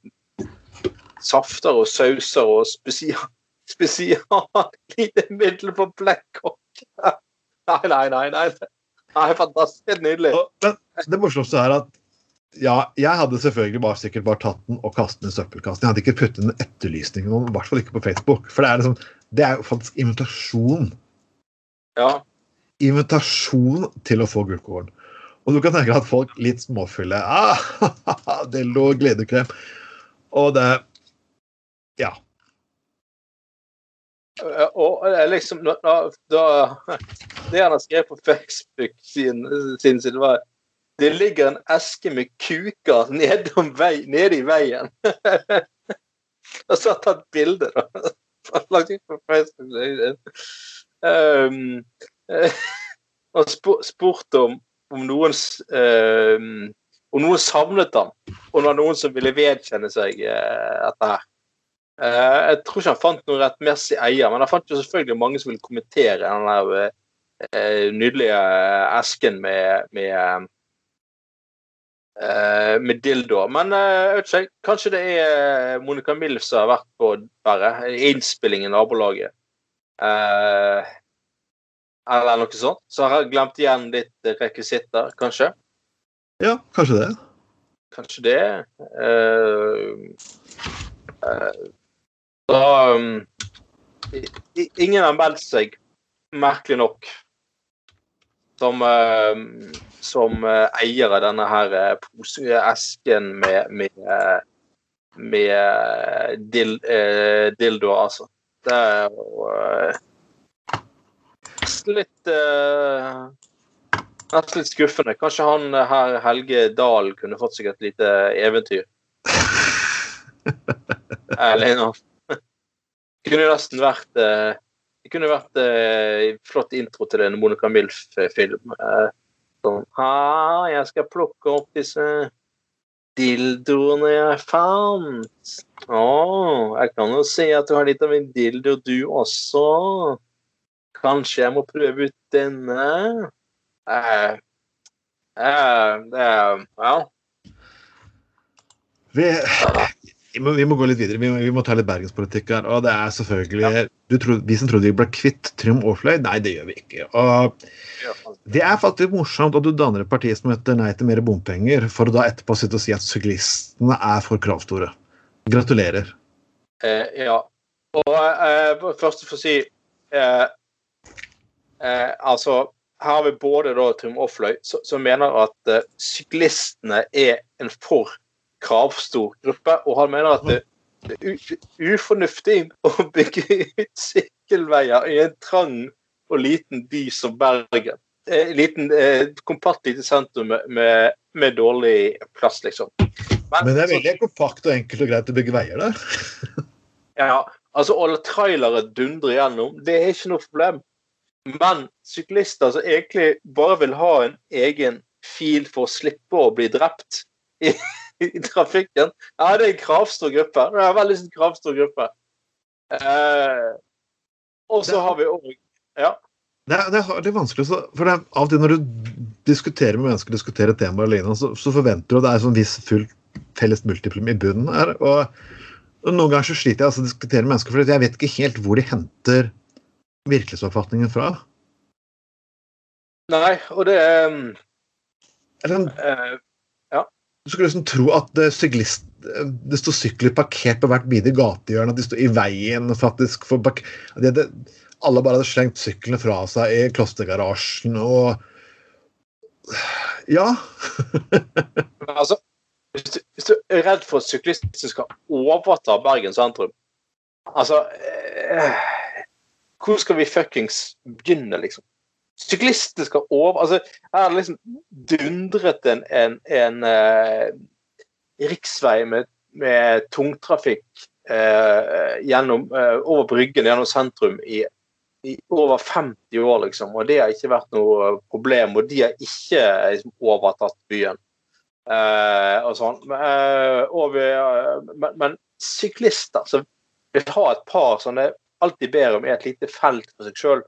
[1.23, 3.27] safter og sauser og spesial,
[3.75, 6.59] spesialglidemiddel på blekkock.
[7.71, 8.27] Nei, nei, nei.
[8.35, 8.49] nei.
[9.15, 9.85] Nei, fantastisk.
[9.87, 10.33] Helt nydelig.
[10.65, 10.75] Men
[11.15, 11.87] det morsomste er at
[12.61, 15.85] ja, jeg hadde selvfølgelig bare sikkert bare tatt den og kastet den i søppelkassen.
[15.85, 18.51] Jeg hadde ikke puttet den etterlysningen, i hvert fall ikke på Facebook.
[18.53, 18.97] For det er, liksom,
[19.33, 20.91] det er jo faktisk invitasjon.
[21.97, 22.21] Ja.
[22.85, 24.91] Invitasjon til å få gullkorn.
[25.47, 27.59] Og du kan tenke at folk litt småfulle ah,
[28.53, 29.49] Det lå gledekrem.
[30.31, 30.69] Og det
[32.01, 32.13] Ja.
[34.75, 35.75] Og liksom da,
[36.33, 36.45] da,
[37.51, 39.45] Det han har skrevet på Facebook sin,
[39.81, 40.41] sin side, var
[41.01, 44.91] det ligger en eske med kuker nede, vei, nede i veien.
[46.69, 48.13] Og så har jeg tatt bilde, da.
[48.75, 50.19] Lagt ut på Facebook.
[51.03, 51.83] Um,
[52.31, 52.61] eh,
[53.35, 54.59] og spur, spurt om,
[54.95, 55.35] om noen
[55.75, 56.71] um,
[57.13, 58.11] om noen savnet ham,
[58.53, 61.27] om det var noen som ville vedkjenne seg uh, dette her.
[62.01, 65.43] Uh, jeg tror ikke han fant noen rettmessig eier, men han fant jo selvfølgelig mange
[65.43, 66.89] som ville kommentere den der
[67.53, 68.39] eh, nydelige
[68.99, 70.49] esken med, med,
[72.21, 73.51] eh, med dildoer.
[73.53, 77.13] Men eh, vet ikke, kanskje det er Monica Milf som har vært på
[77.47, 77.73] bare
[78.11, 79.35] innspilling i nabolaget.
[80.03, 80.93] Eh,
[82.13, 82.83] eller noe sånt.
[82.91, 85.53] Så har jeg glemt igjen litt rekvisitter, kanskje.
[86.43, 87.11] ja, kanskje det.
[87.93, 88.41] Kanskje det.
[89.05, 89.93] Eh,
[91.29, 91.63] eh,
[92.49, 92.65] da
[92.97, 93.27] um,
[94.77, 95.77] Ingen har meldt seg,
[96.37, 97.07] merkelig nok,
[98.63, 99.35] som, eh,
[100.01, 103.91] som eh, eier av denne her eh, pose- esken med, med,
[105.19, 106.79] med dil,
[107.59, 108.29] dildoer, altså.
[108.63, 109.49] Det er jo
[111.97, 112.31] litt
[114.33, 115.13] Nesten litt skuffende.
[115.19, 118.07] Kanskje han her Helge Dahl kunne fått seg et lite
[118.39, 118.87] eventyr.
[121.51, 121.91] Ærlig nå.
[123.29, 124.23] Kunne nesten vært
[125.13, 128.77] kunne vært eh, flott intro til en Monica Milf-film.
[128.77, 129.09] Eh,
[129.63, 132.07] sånn ah, jeg skal plukke opp disse
[133.19, 135.55] dildoene jeg fant.
[135.89, 136.05] Å,
[136.81, 139.65] jeg kan jo se at du har litt av en dildo, du også.
[141.03, 143.31] Kanskje jeg må prøve ut denne?
[143.91, 144.39] Eh,
[145.37, 145.97] eh,
[146.27, 146.95] er Ja.
[149.13, 149.27] Vi,
[150.33, 151.21] vi, må, vi må gå litt videre.
[151.21, 152.69] Vi må, vi må ta litt bergenspolitikk her.
[152.73, 156.39] Og det er selvfølgelig du trodde, Vi som trodde vi ble kvitt Trym Aafløy, nei,
[156.45, 157.07] det gjør vi ikke.
[157.19, 157.67] Og
[158.53, 161.89] det er faktisk morsomt at du danner et parti som heter Nei til mer bompenger,
[161.93, 164.91] for å da etterpå sitte og si at syklistene er for kravstore.
[165.53, 166.13] Gratulerer.
[166.85, 167.41] Eh, ja.
[168.01, 170.47] Og eh, først for å si eh,
[171.85, 172.63] eh, Altså,
[173.03, 177.73] her har vi både da Trym Aafløy, som som mener at eh, syklistene er en
[177.83, 178.17] for
[178.63, 183.45] kravstor gruppe, og han mener at det er ufornuftig å bygge
[183.79, 185.77] ut sykkelveier i en trang
[186.33, 187.99] og liten by som Bergen.
[188.31, 192.93] En liten, eh, kompakt lite sentrum med, med, med dårlig plass, liksom.
[193.51, 196.07] Men det er veldig kompakt og enkelt og greit å bygge veier der.
[197.21, 200.81] Ja, Altså, alle trailere dundrer gjennom, det er ikke noe problem.
[201.57, 206.69] Men syklister som egentlig bare vil ha en egen fil for å slippe å bli
[206.71, 207.23] drept
[207.65, 207.73] i,
[208.29, 210.67] i trafikken, ja, det er en kravstor gruppe.
[210.75, 212.09] Det er en veldig kravstor gruppe.
[212.99, 213.71] Eh,
[214.73, 215.55] og så har vi òg
[215.99, 216.15] Ja.
[216.71, 218.85] Det er, det er vanskelig, så, for det er av og til når du
[219.51, 222.77] diskuterer med mennesker, diskuterer temaer alene, så, så forventer du at det er sånn viss
[222.87, 223.03] full
[223.59, 224.95] felles multiplum i bunnen her.
[225.03, 225.27] og
[226.07, 228.61] Noen ganger så sliter jeg altså å diskutere med mennesker, for jeg vet ikke helt
[228.63, 229.51] hvor de henter
[230.31, 231.33] virkelighetsoppfatningen fra.
[233.33, 234.41] Nei, og det er um,
[235.67, 236.39] Eller, eh,
[237.45, 241.99] du skulle liksom tro at syklist, det sto sykler parkert på hvert bidige gatehjørne, at
[241.99, 243.83] de sto i veien faktisk for bak
[244.17, 244.49] de hadde,
[245.03, 248.43] Alle bare hadde slengt syklene fra seg i klostergarasjen og
[250.31, 250.53] Ja.
[252.13, 252.37] Altså,
[252.93, 256.73] hvis du, hvis du er redd for at syklister skal overta Bergen sentrum
[257.47, 258.83] Altså eh,
[259.83, 261.85] Hvor skal vi fuckings begynne, liksom?
[262.41, 263.81] Syklister skal over Altså,
[264.13, 264.59] her er det liksom
[265.13, 267.49] dundret en, en, en uh,
[268.43, 270.85] riksvei med, med tungtrafikk
[271.31, 274.65] uh, gjennom, uh, over Bryggen, gjennom sentrum, i,
[275.29, 276.97] i over 50 år, liksom.
[276.97, 278.79] Og det har ikke vært noe problem.
[278.81, 281.21] Og de har ikke liksom, overtatt byen.
[281.83, 283.01] Og sånn.
[283.11, 284.27] Og vi,
[285.03, 286.63] men, men syklister som
[287.13, 288.31] vil ha et par sånne
[288.63, 290.61] Alt de ber om, er et lite felt for seg sjøl,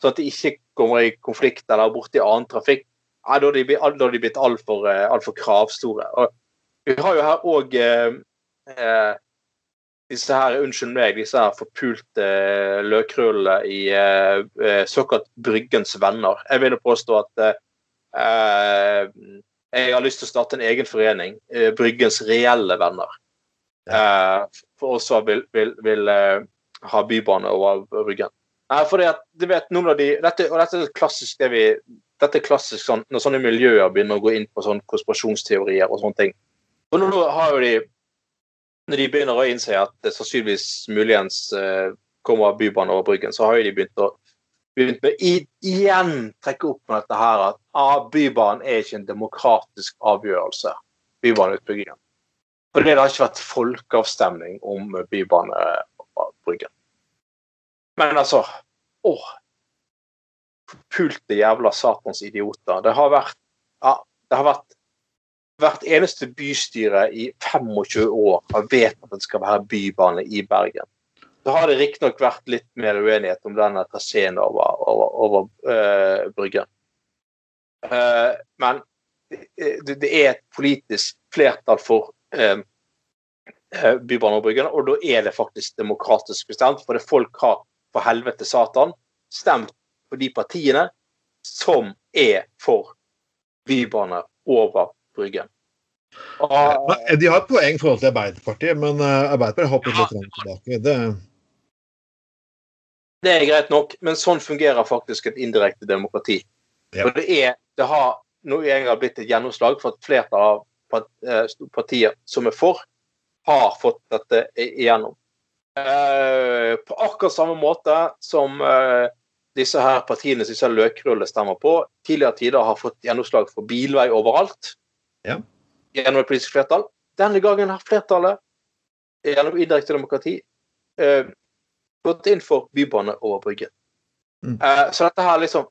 [0.00, 2.86] sånn at de ikke kommer i konflikt eller borti annen trafikk.
[3.26, 6.08] Ja, da har de, da de blitt altfor eh, alt for kravstore.
[6.18, 6.32] Og
[6.88, 8.16] vi har jo her òg eh,
[8.74, 9.12] eh,
[10.12, 16.42] disse her, unnskyld meg, disse her forpulte eh, løkrullene i eh, eh, såkalt Bryggens venner.
[16.50, 17.60] Jeg vil påstå at eh,
[18.18, 19.38] eh,
[19.72, 23.18] jeg har lyst til å starte en egen forening, eh, Bryggens reelle venner.
[23.90, 26.44] Eh, for oss som vil, vil, vil eh,
[26.92, 28.34] ha bybane over Bryggen.
[28.72, 31.50] Nei, for det at, du vet, noen av de, dette, og dette er klassisk det
[31.52, 31.64] vi
[32.22, 36.00] dette er klassisk sånn, når sånne miljøer begynner å gå inn på sånne konspirasjonsteorier og
[36.00, 36.32] sånne ting.
[36.92, 37.74] Og nå har jo de
[38.90, 41.92] Når de begynner å innse at det sannsynligvis muligens eh,
[42.26, 44.08] kommer bybane over Bryggen, så har jo de begynt å
[44.74, 49.06] begynt med i, igjen trekke opp med dette her at ah, Bybanen er ikke en
[49.06, 50.74] demokratisk avgjørelse.
[51.22, 51.94] Bybaneutbyggingen.
[52.74, 55.64] Fordi det har ikke vært folkeavstemning om bybane
[56.02, 56.72] over Bryggen.
[58.02, 58.44] Men altså
[59.02, 59.24] Åh.
[60.70, 62.80] Forpulte jævla satans idioter.
[62.82, 63.36] Det har vært
[63.82, 63.96] ja,
[64.30, 64.78] det har vært
[65.62, 70.88] Hvert eneste bystyre i 25 år har vedtatt at det skal være bybane i Bergen.
[71.44, 76.24] Så har det riktignok vært litt mer uenighet om denne traseen over, over, over uh,
[76.34, 76.66] Bryggen.
[77.86, 78.34] Uh,
[78.64, 78.80] men
[79.60, 82.64] det, det er et politisk flertall for uh,
[83.76, 86.82] eh, Bybane over Bryggen, og da er det faktisk demokratisk bestemt.
[86.82, 87.62] For det folk har
[87.92, 88.92] for helvete satan
[89.32, 89.72] stemt
[90.10, 90.88] på de partiene
[91.46, 92.94] som er for
[93.68, 95.48] bybane over Bryggen.
[96.38, 100.10] Og, De har et poeng i forhold til Arbeiderpartiet, men eh, Arbeiderpartiet har hoppet litt
[100.12, 100.80] frem tilbake.
[100.84, 100.96] Det,
[103.24, 106.42] det er greit nok, men sånn fungerer faktisk et indirekte demokrati.
[106.92, 107.06] Ja.
[107.06, 111.04] Og det, er, det har nå en gang blitt et gjennomslag for at flertallet av
[111.24, 112.82] eh, partier som er for,
[113.48, 115.16] har fått dette igjennom.
[115.78, 119.08] Eh, på akkurat samme måte som eh,
[119.56, 124.08] disse her partiene som disse løkrullene stemmer på, tidligere tider har fått gjennomslag for bilvei
[124.12, 124.74] overalt.
[125.24, 125.38] Ja.
[125.96, 126.86] Gjennom et politisk flertall.
[127.20, 128.40] Denne gangen har flertallet,
[129.24, 130.40] gjennom indirekte demokrati,
[131.00, 131.24] eh,
[132.04, 133.72] gått inn for bybane over Bryggen.
[134.44, 134.58] Mm.
[134.60, 135.68] Eh, så dette her liksom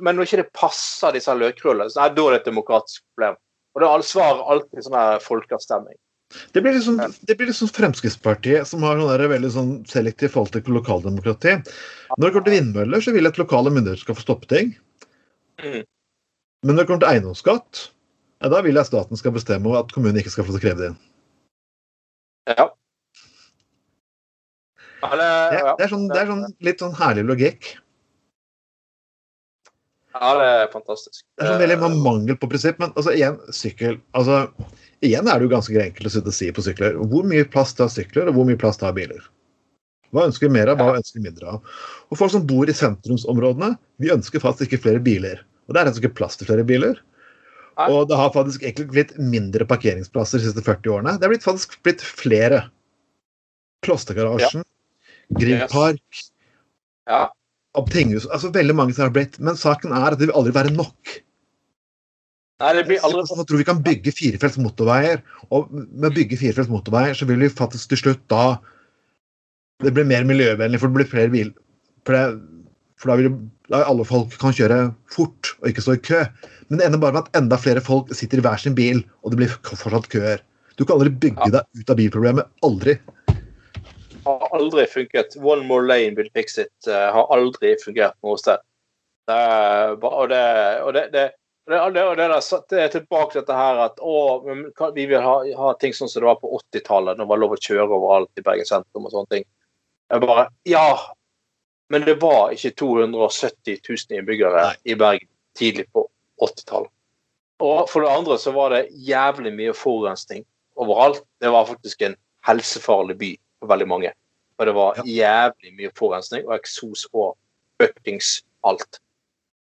[0.00, 3.36] Men når ikke det passer disse løkrullene, så er det et demokratisk problem.
[3.74, 5.96] Og det er svaret alltid sånn her folkeavstemning.
[6.54, 10.52] Det blir liksom, det blir liksom Fremskrittspartiet som har sånn der veldig sånn selektivt forhold
[10.54, 11.56] til lokaldemokrati.
[12.16, 14.70] Når det kommer til vindmøller, så vil jeg at lokale myndigheter skal få stoppe ting.
[15.62, 15.82] Mm.
[16.62, 17.84] Men når det kommer til eiendomsskatt,
[18.40, 20.90] ja, da vil jeg at staten skal bestemme at kommunen ikke skal få kreve det
[20.92, 20.98] inn.
[22.54, 22.70] Ja.
[25.10, 25.74] Eller, Det, ja.
[25.78, 27.70] det, er sånn, det er sånn litt sånn herlig logikk.
[30.14, 31.24] ja, det er fantastisk.
[31.38, 32.78] Det er sånn veldig man- mangel på prinsipp.
[32.82, 34.42] Men altså, igjen, sykkel altså,
[35.04, 36.96] Igjen er det jo ganske enkelt å sitte og si på sykler.
[37.10, 39.22] Hvor mye plass tar sykler, og hvor mye plass tar biler?
[40.12, 41.76] Hva ønsker vi mer av, hva ønsker vi mindre av?
[42.10, 45.40] Og folk som bor i sentrumsområdene, vi ønsker faktisk ikke flere biler.
[45.68, 46.98] Og det er rett ikke plass til flere biler.
[47.88, 51.16] Og det har faktisk egentlig blitt mindre parkeringsplasser de siste 40 årene.
[51.16, 52.64] Det er blitt faktisk blitt flere.
[53.86, 54.66] Klostergarasjen,
[57.08, 57.22] Ja.
[57.88, 59.38] tinghus Altså veldig mange som har blitt.
[59.40, 61.20] Men saken er at det vil aldri være nok.
[62.60, 66.36] Nei, det blir aldri Jeg tror vi kan bygge firefelts motorveier, og med å bygge
[66.40, 68.58] firefelts motorveier så vil vi faktisk til slutt da
[69.80, 71.54] det blir mer miljøvennlig, for det blir flere biler.
[72.04, 73.30] For, det, for da vil
[73.72, 76.20] da alle folk kan kjøre fort og ikke stå i kø.
[76.68, 79.32] Men det ender bare med at enda flere folk sitter i hver sin bil, og
[79.32, 80.44] det blir fortsatt køer.
[80.76, 82.52] Du kan aldri bygge deg ut av bilproblemet.
[82.66, 82.98] Aldri.
[84.26, 85.36] har aldri funket.
[85.40, 86.72] One more lane will fix it.
[86.86, 88.60] eh, har aldri fungert noe sted.
[89.28, 89.40] Det
[90.04, 90.44] og det,
[90.84, 91.26] og det, det,
[91.70, 92.26] det, det,
[92.70, 94.16] det, er tilbake til dette her at å,
[94.96, 97.56] vi vil ha, ha ting sånn som det var på 80-tallet, når det var lov
[97.56, 99.48] å kjøre overalt i Bergen sentrum og sånne ting.
[100.10, 100.86] Jeg bare Ja,
[101.90, 104.80] men det var ikke 270 000 innbyggere Nei.
[104.90, 106.06] i Bergen tidlig på
[106.42, 106.90] 80-tallet.
[107.60, 110.44] Og for det andre så var det jævlig mye forurensning
[110.80, 111.22] overalt.
[111.42, 112.16] Det var faktisk en
[112.48, 113.30] helsefarlig by
[113.60, 114.12] for veldig mange.
[114.58, 117.34] Og det var jævlig mye forurensning og eksos og
[117.80, 119.00] fuckings alt.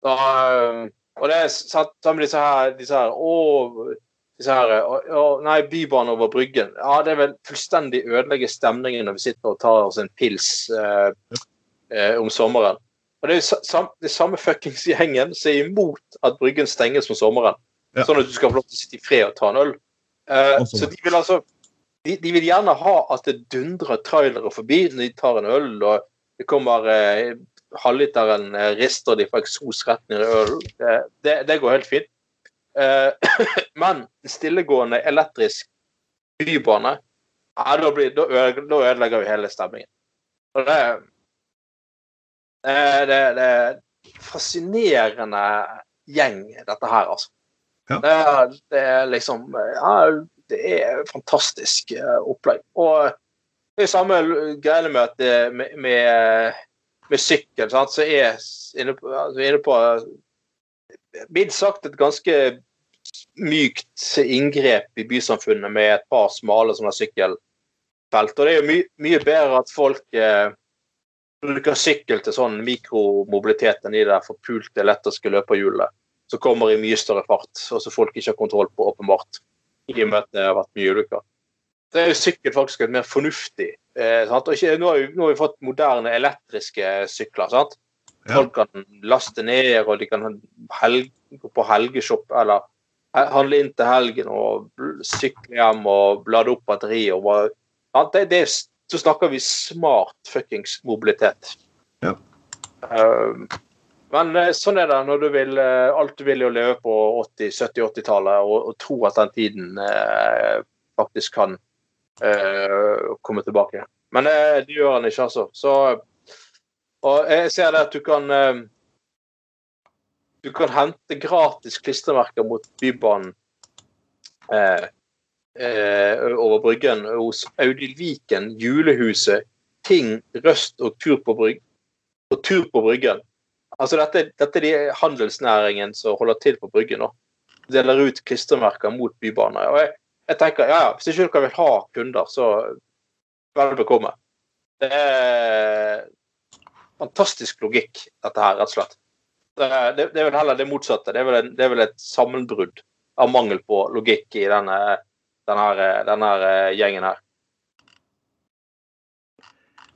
[0.06, 0.16] Da,
[1.22, 3.36] og det er sammen med disse her, disse her å,
[4.40, 6.74] disse her å, å, Nei, Bybanen over Bryggen.
[6.76, 11.12] Ja, det vel fullstendig ødelegge stemningen når vi sitter og tar oss en pils eh,
[11.96, 12.80] eh, om sommeren.
[13.24, 17.08] Og det er jo sam, det samme fuckings gjengen som er imot at Bryggen stenges
[17.10, 17.56] om sommeren.
[17.96, 18.04] Ja.
[18.04, 19.76] Sånn at du skal få lov til å sitte i fred og ta en øl.
[20.30, 21.40] Eh, så- så de vil altså
[22.06, 25.72] de, de vil gjerne ha at det dundrer trailere forbi når de tar en øl,
[25.84, 26.04] og
[26.38, 27.34] det kommer eh,
[27.84, 30.62] halvliteren eh, rister de fra eksos rett ned i ølen.
[30.78, 32.12] Det, det, det går helt fint.
[32.80, 33.12] Eh,
[33.82, 35.70] men stillegående elektrisk
[36.44, 36.98] bybane,
[37.56, 39.90] ja, da, blir, da, ødelegger vi hele stemningen.
[40.56, 40.80] Og det,
[42.68, 43.80] eh, det, det er
[44.22, 45.46] fascinerende
[46.12, 47.32] gjeng, dette her, altså.
[47.90, 48.00] Ja.
[48.02, 49.98] Det, er, det er liksom Ja,
[50.50, 51.92] det er fantastisk
[52.26, 52.64] opplegg.
[52.82, 53.12] Og
[53.78, 54.18] det er samme
[54.64, 55.22] greiene med
[55.54, 56.54] med, med,
[57.12, 58.40] med sykkel, sant, så er
[58.82, 59.80] inne på, inne på
[61.32, 62.34] Mildt sagt et ganske
[63.40, 68.36] mykt inngrep i bysamfunnet med et par smale sånne sykkelfelt.
[68.36, 70.50] Og det er jo my, mye bedre at folk eh,
[71.46, 75.88] bruker sykkel til sånn mikromobilitet enn de der forpulte elektriske løperhjulene
[76.32, 79.42] som kommer i mye større fart, og som folk ikke har kontroll på, åpenbart.
[79.92, 81.26] I og med at det har vært mye ulykker.
[81.94, 85.34] Det er jo sykkel faktisk et mer fornuftig eh, ikke, nå, har vi, nå har
[85.34, 87.52] vi fått moderne elektriske sykler.
[87.52, 87.76] sant?
[88.26, 88.40] Ja.
[88.40, 90.26] Folk kan laste ned, og de kan
[90.82, 92.64] helge, gå på helgeshop eller
[93.16, 94.70] handle inn til helgen og
[95.06, 97.14] sykle hjem og lade opp batteriet.
[97.16, 98.10] og bare-?
[98.14, 98.42] Det, det,
[98.92, 101.56] så snakker vi smart fuckings mobilitet.
[102.04, 102.16] Ja.
[102.90, 103.48] Um,
[104.14, 106.94] men eh, sånn er det når du vil eh, alt du vil jo leve på
[107.24, 110.62] 80-, 70-, 80-tallet og, og tro at den tiden eh,
[111.00, 111.58] faktisk kan
[112.22, 113.86] eh, komme tilbake.
[114.12, 115.50] Men eh, det gjør han ikke, altså.
[115.54, 115.74] Så,
[117.06, 118.64] og jeg ser det at du kan eh,
[120.46, 123.32] Du kan hente gratis klistremerker mot Bybanen
[124.54, 124.84] eh,
[125.58, 129.48] eh, over Bryggen hos Audhild Viken, Julehuset,
[129.88, 131.64] Ting, Røst og Tur på, Bryg
[132.30, 133.24] og tur på Bryggen.
[133.80, 137.10] Altså dette, dette er de handelsnæringen som holder til på Bryggen nå.
[137.74, 139.60] Deler ut klistremerker mot Bybanen.
[139.66, 139.94] Og jeg,
[140.26, 142.52] jeg tenker, ja, ja, Hvis ikke dere vil ha kunder, så
[143.56, 144.12] vel bekomme.
[144.82, 146.06] Det er
[147.00, 148.98] fantastisk logikk, dette her, rett og slett.
[149.56, 151.14] Det, det, det er vel heller det motsatte.
[151.16, 152.82] Det er vel, en, det er vel et sammenbrudd
[153.22, 154.80] av mangel på logikk i denne,
[155.48, 156.32] denne, denne
[156.76, 157.22] gjengen her.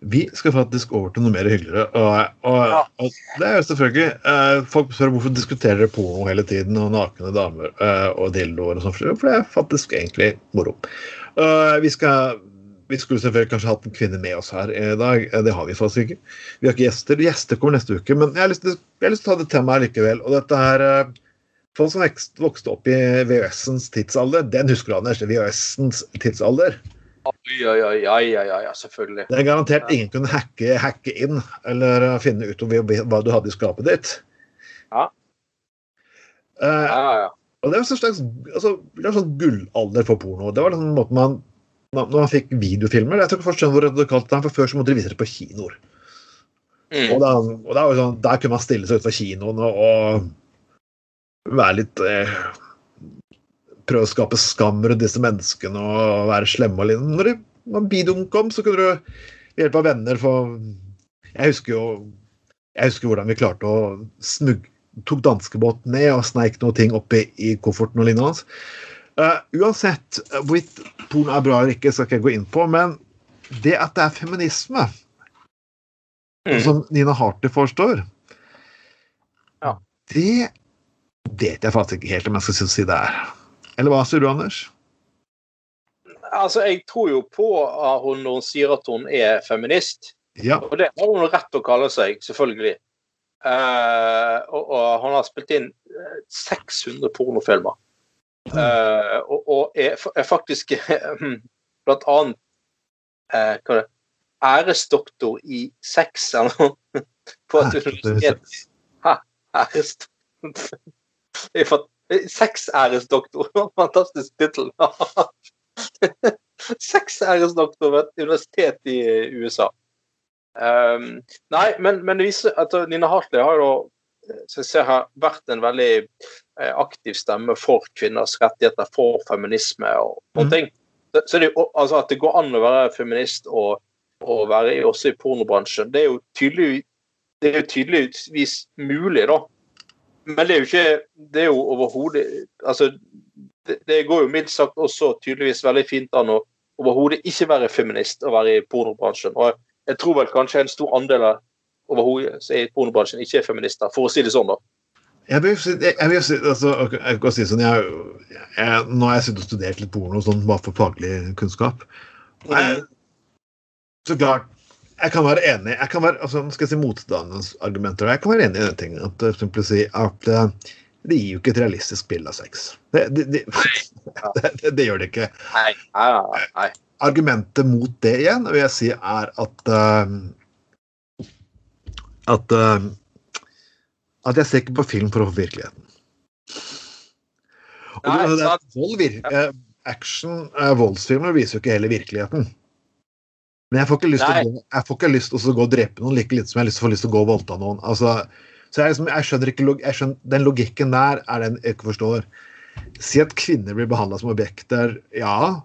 [0.01, 1.87] Vi skal faktisk over til noe mer hyggeligere.
[1.91, 2.83] Og, og, Ja.
[3.03, 3.09] og
[3.41, 7.33] det er jo selvfølgelig eh, Folk spør hvorfor diskuterer dere porno hele tiden, og nakne
[7.35, 8.95] damer eh, og dildoer og sånn.
[8.95, 10.77] For det er faktisk egentlig moro.
[11.39, 12.39] Uh, vi skal
[12.89, 15.27] vi skulle selvfølgelig kanskje hatt en kvinne med oss her i dag.
[15.29, 16.17] Eh, Det har vi faktisk ikke.
[16.59, 17.19] Vi har ikke gjester.
[17.21, 19.51] Gjester kommer neste uke, men jeg har lyst til, har lyst til å ta det
[19.53, 20.23] temaet likevel.
[20.25, 21.17] Og dette her eh,
[21.77, 22.01] Folk som
[22.41, 22.95] vokste opp i
[23.29, 25.21] VØS-ens tidsalder, den husker du, Anders.
[25.21, 26.73] VØS-ens tidsalder.
[27.29, 29.27] Oi, oi, oi, oi, ja, selvfølgelig.
[29.29, 33.51] Det er garantert ingen kunne hacke, hacke inn eller finne ut om hva du hadde
[33.51, 34.15] i skapet ditt.
[34.93, 35.09] Ja.
[36.61, 37.29] Eh, Ja, ja, ja.
[37.63, 38.23] og det var en slags
[38.55, 40.51] altså, det var sånn gullalder for porno.
[40.51, 41.37] Det var den måten man
[41.95, 44.69] når man fikk videofilmer Jeg tror ikke folk skjønner hvor det kalte det, for Før
[44.69, 45.77] så måtte de vise det på kinoer.
[46.93, 47.07] Mm.
[47.15, 51.77] Og, da, og da sånn, Der kunne man stille seg utenfor kinoen og, og være
[51.79, 52.37] litt eh,
[53.89, 57.17] Prøve å skape skam rundt disse menneskene og være slemme og lignende.
[57.17, 57.35] Når, det,
[57.73, 60.33] når kom, så kunne du ved hjelp av venner få
[61.33, 61.83] Jeg husker jo
[62.77, 63.79] jeg husker hvordan vi klarte å
[64.23, 64.69] smugge
[65.07, 68.41] Tok danskebåten ned og sneik noe ting oppi i kofferten og lignende.
[69.15, 70.81] Uh, uansett hvorvidt
[71.11, 72.97] porno er bra eller ikke, skal ikke jeg gå inn på, men
[73.63, 74.87] det at det er feminisme
[76.49, 76.61] Mm.
[76.63, 78.05] som Nina Harty forstår,
[79.61, 79.77] Ja.
[80.13, 80.51] det
[81.31, 83.38] vet jeg faktisk ikke helt om jeg skal si det er.
[83.79, 84.65] Eller hva sier du, Anders?
[86.31, 90.13] altså, jeg tror jo på at hun når hun sier at hun er feminist.
[90.43, 90.59] Ja.
[90.59, 92.75] Og det har hun rett til å kalle seg, selvfølgelig.
[93.45, 97.77] Uh, og, og han har spilt inn eh, 600 pornofilmer.
[98.49, 100.73] Uh, og, og er, er faktisk
[101.85, 102.39] blant annet
[103.35, 103.87] uh, hva det,
[104.39, 107.03] æresdoktor i sex eller noe
[107.51, 108.55] på et universitet.
[109.55, 110.15] Æresdoktor
[111.53, 111.67] Det er
[112.09, 113.49] Sexæresdoktor.
[113.79, 114.71] Fantastisk tittel.
[116.79, 119.69] Sexæresdoktor ved et universitet i eh, USA.
[120.59, 121.21] Um,
[121.53, 123.69] nei, men, men det viser at Nina Hartley har jo
[124.49, 129.89] som jeg ser her, vært en veldig eh, aktiv stemme for kvinners rettigheter, for feminisme
[129.97, 130.41] og Mhm.
[130.41, 130.67] sånne ting.
[131.15, 133.81] Så, så det altså At det går an å være feminist og,
[134.21, 136.83] og være i, også i pornobransjen, det er jo tydelig,
[137.41, 139.39] det er jo tydeligvis mulig, da.
[140.29, 141.01] Men det er jo ikke
[141.33, 142.23] Det er jo overhodet
[142.61, 142.91] Altså,
[143.67, 146.39] det, det går jo mildt sagt også tydeligvis veldig fint an å
[146.79, 149.35] overhodet ikke være feminist og være i pornobransjen.
[149.35, 149.57] Og
[149.89, 151.41] jeg tror vel kanskje en stor andel av
[151.91, 154.55] overhodet som er i pornobransjen, ikke er feminister, for å si det sånn, da.
[155.29, 157.89] Jeg vil, jeg, jeg vil altså, jeg kan si sånn, jeg,
[158.57, 161.83] jeg, Nå har jeg sittet og studert litt porno sånn, bare for faglig kunnskap.
[162.49, 162.79] Jeg,
[164.09, 164.47] så klart,
[164.99, 168.09] jeg kan være enig jeg kan være, altså, skal jeg si motstanderens argumenter.
[168.11, 169.01] Jeg kan være enig i den tingen.
[169.07, 170.73] At, si at eh,
[171.07, 172.67] det gir jo ikke et realistisk bilde av sex.
[172.95, 175.29] Det, det, det, det, gjør det ikke.
[175.55, 176.69] Nei, nei, nei, nei.
[177.07, 180.17] Argumentet mot det igjen vil jeg si er at uh,
[182.27, 182.89] at uh,
[184.27, 185.85] at jeg ser ikke på film for å få virkeligheten.
[187.99, 189.55] Og Nei, det, det, vold
[189.87, 192.49] action, uh, voldsfilmer viser jo ikke hele virkeligheten.
[193.69, 196.59] Men jeg får ikke lyst til å gå, får og drepe noen like lite som
[196.59, 197.81] jeg har lyst til å gå og voldta noen.
[197.85, 198.15] Altså,
[198.73, 201.91] så jeg, liksom, jeg skjønner ikke jeg skjønner, Den logikken der er den jeg ikke
[201.91, 202.25] forstår.
[203.03, 204.95] Si at kvinner blir behandla som objekter.
[205.17, 205.61] Ja.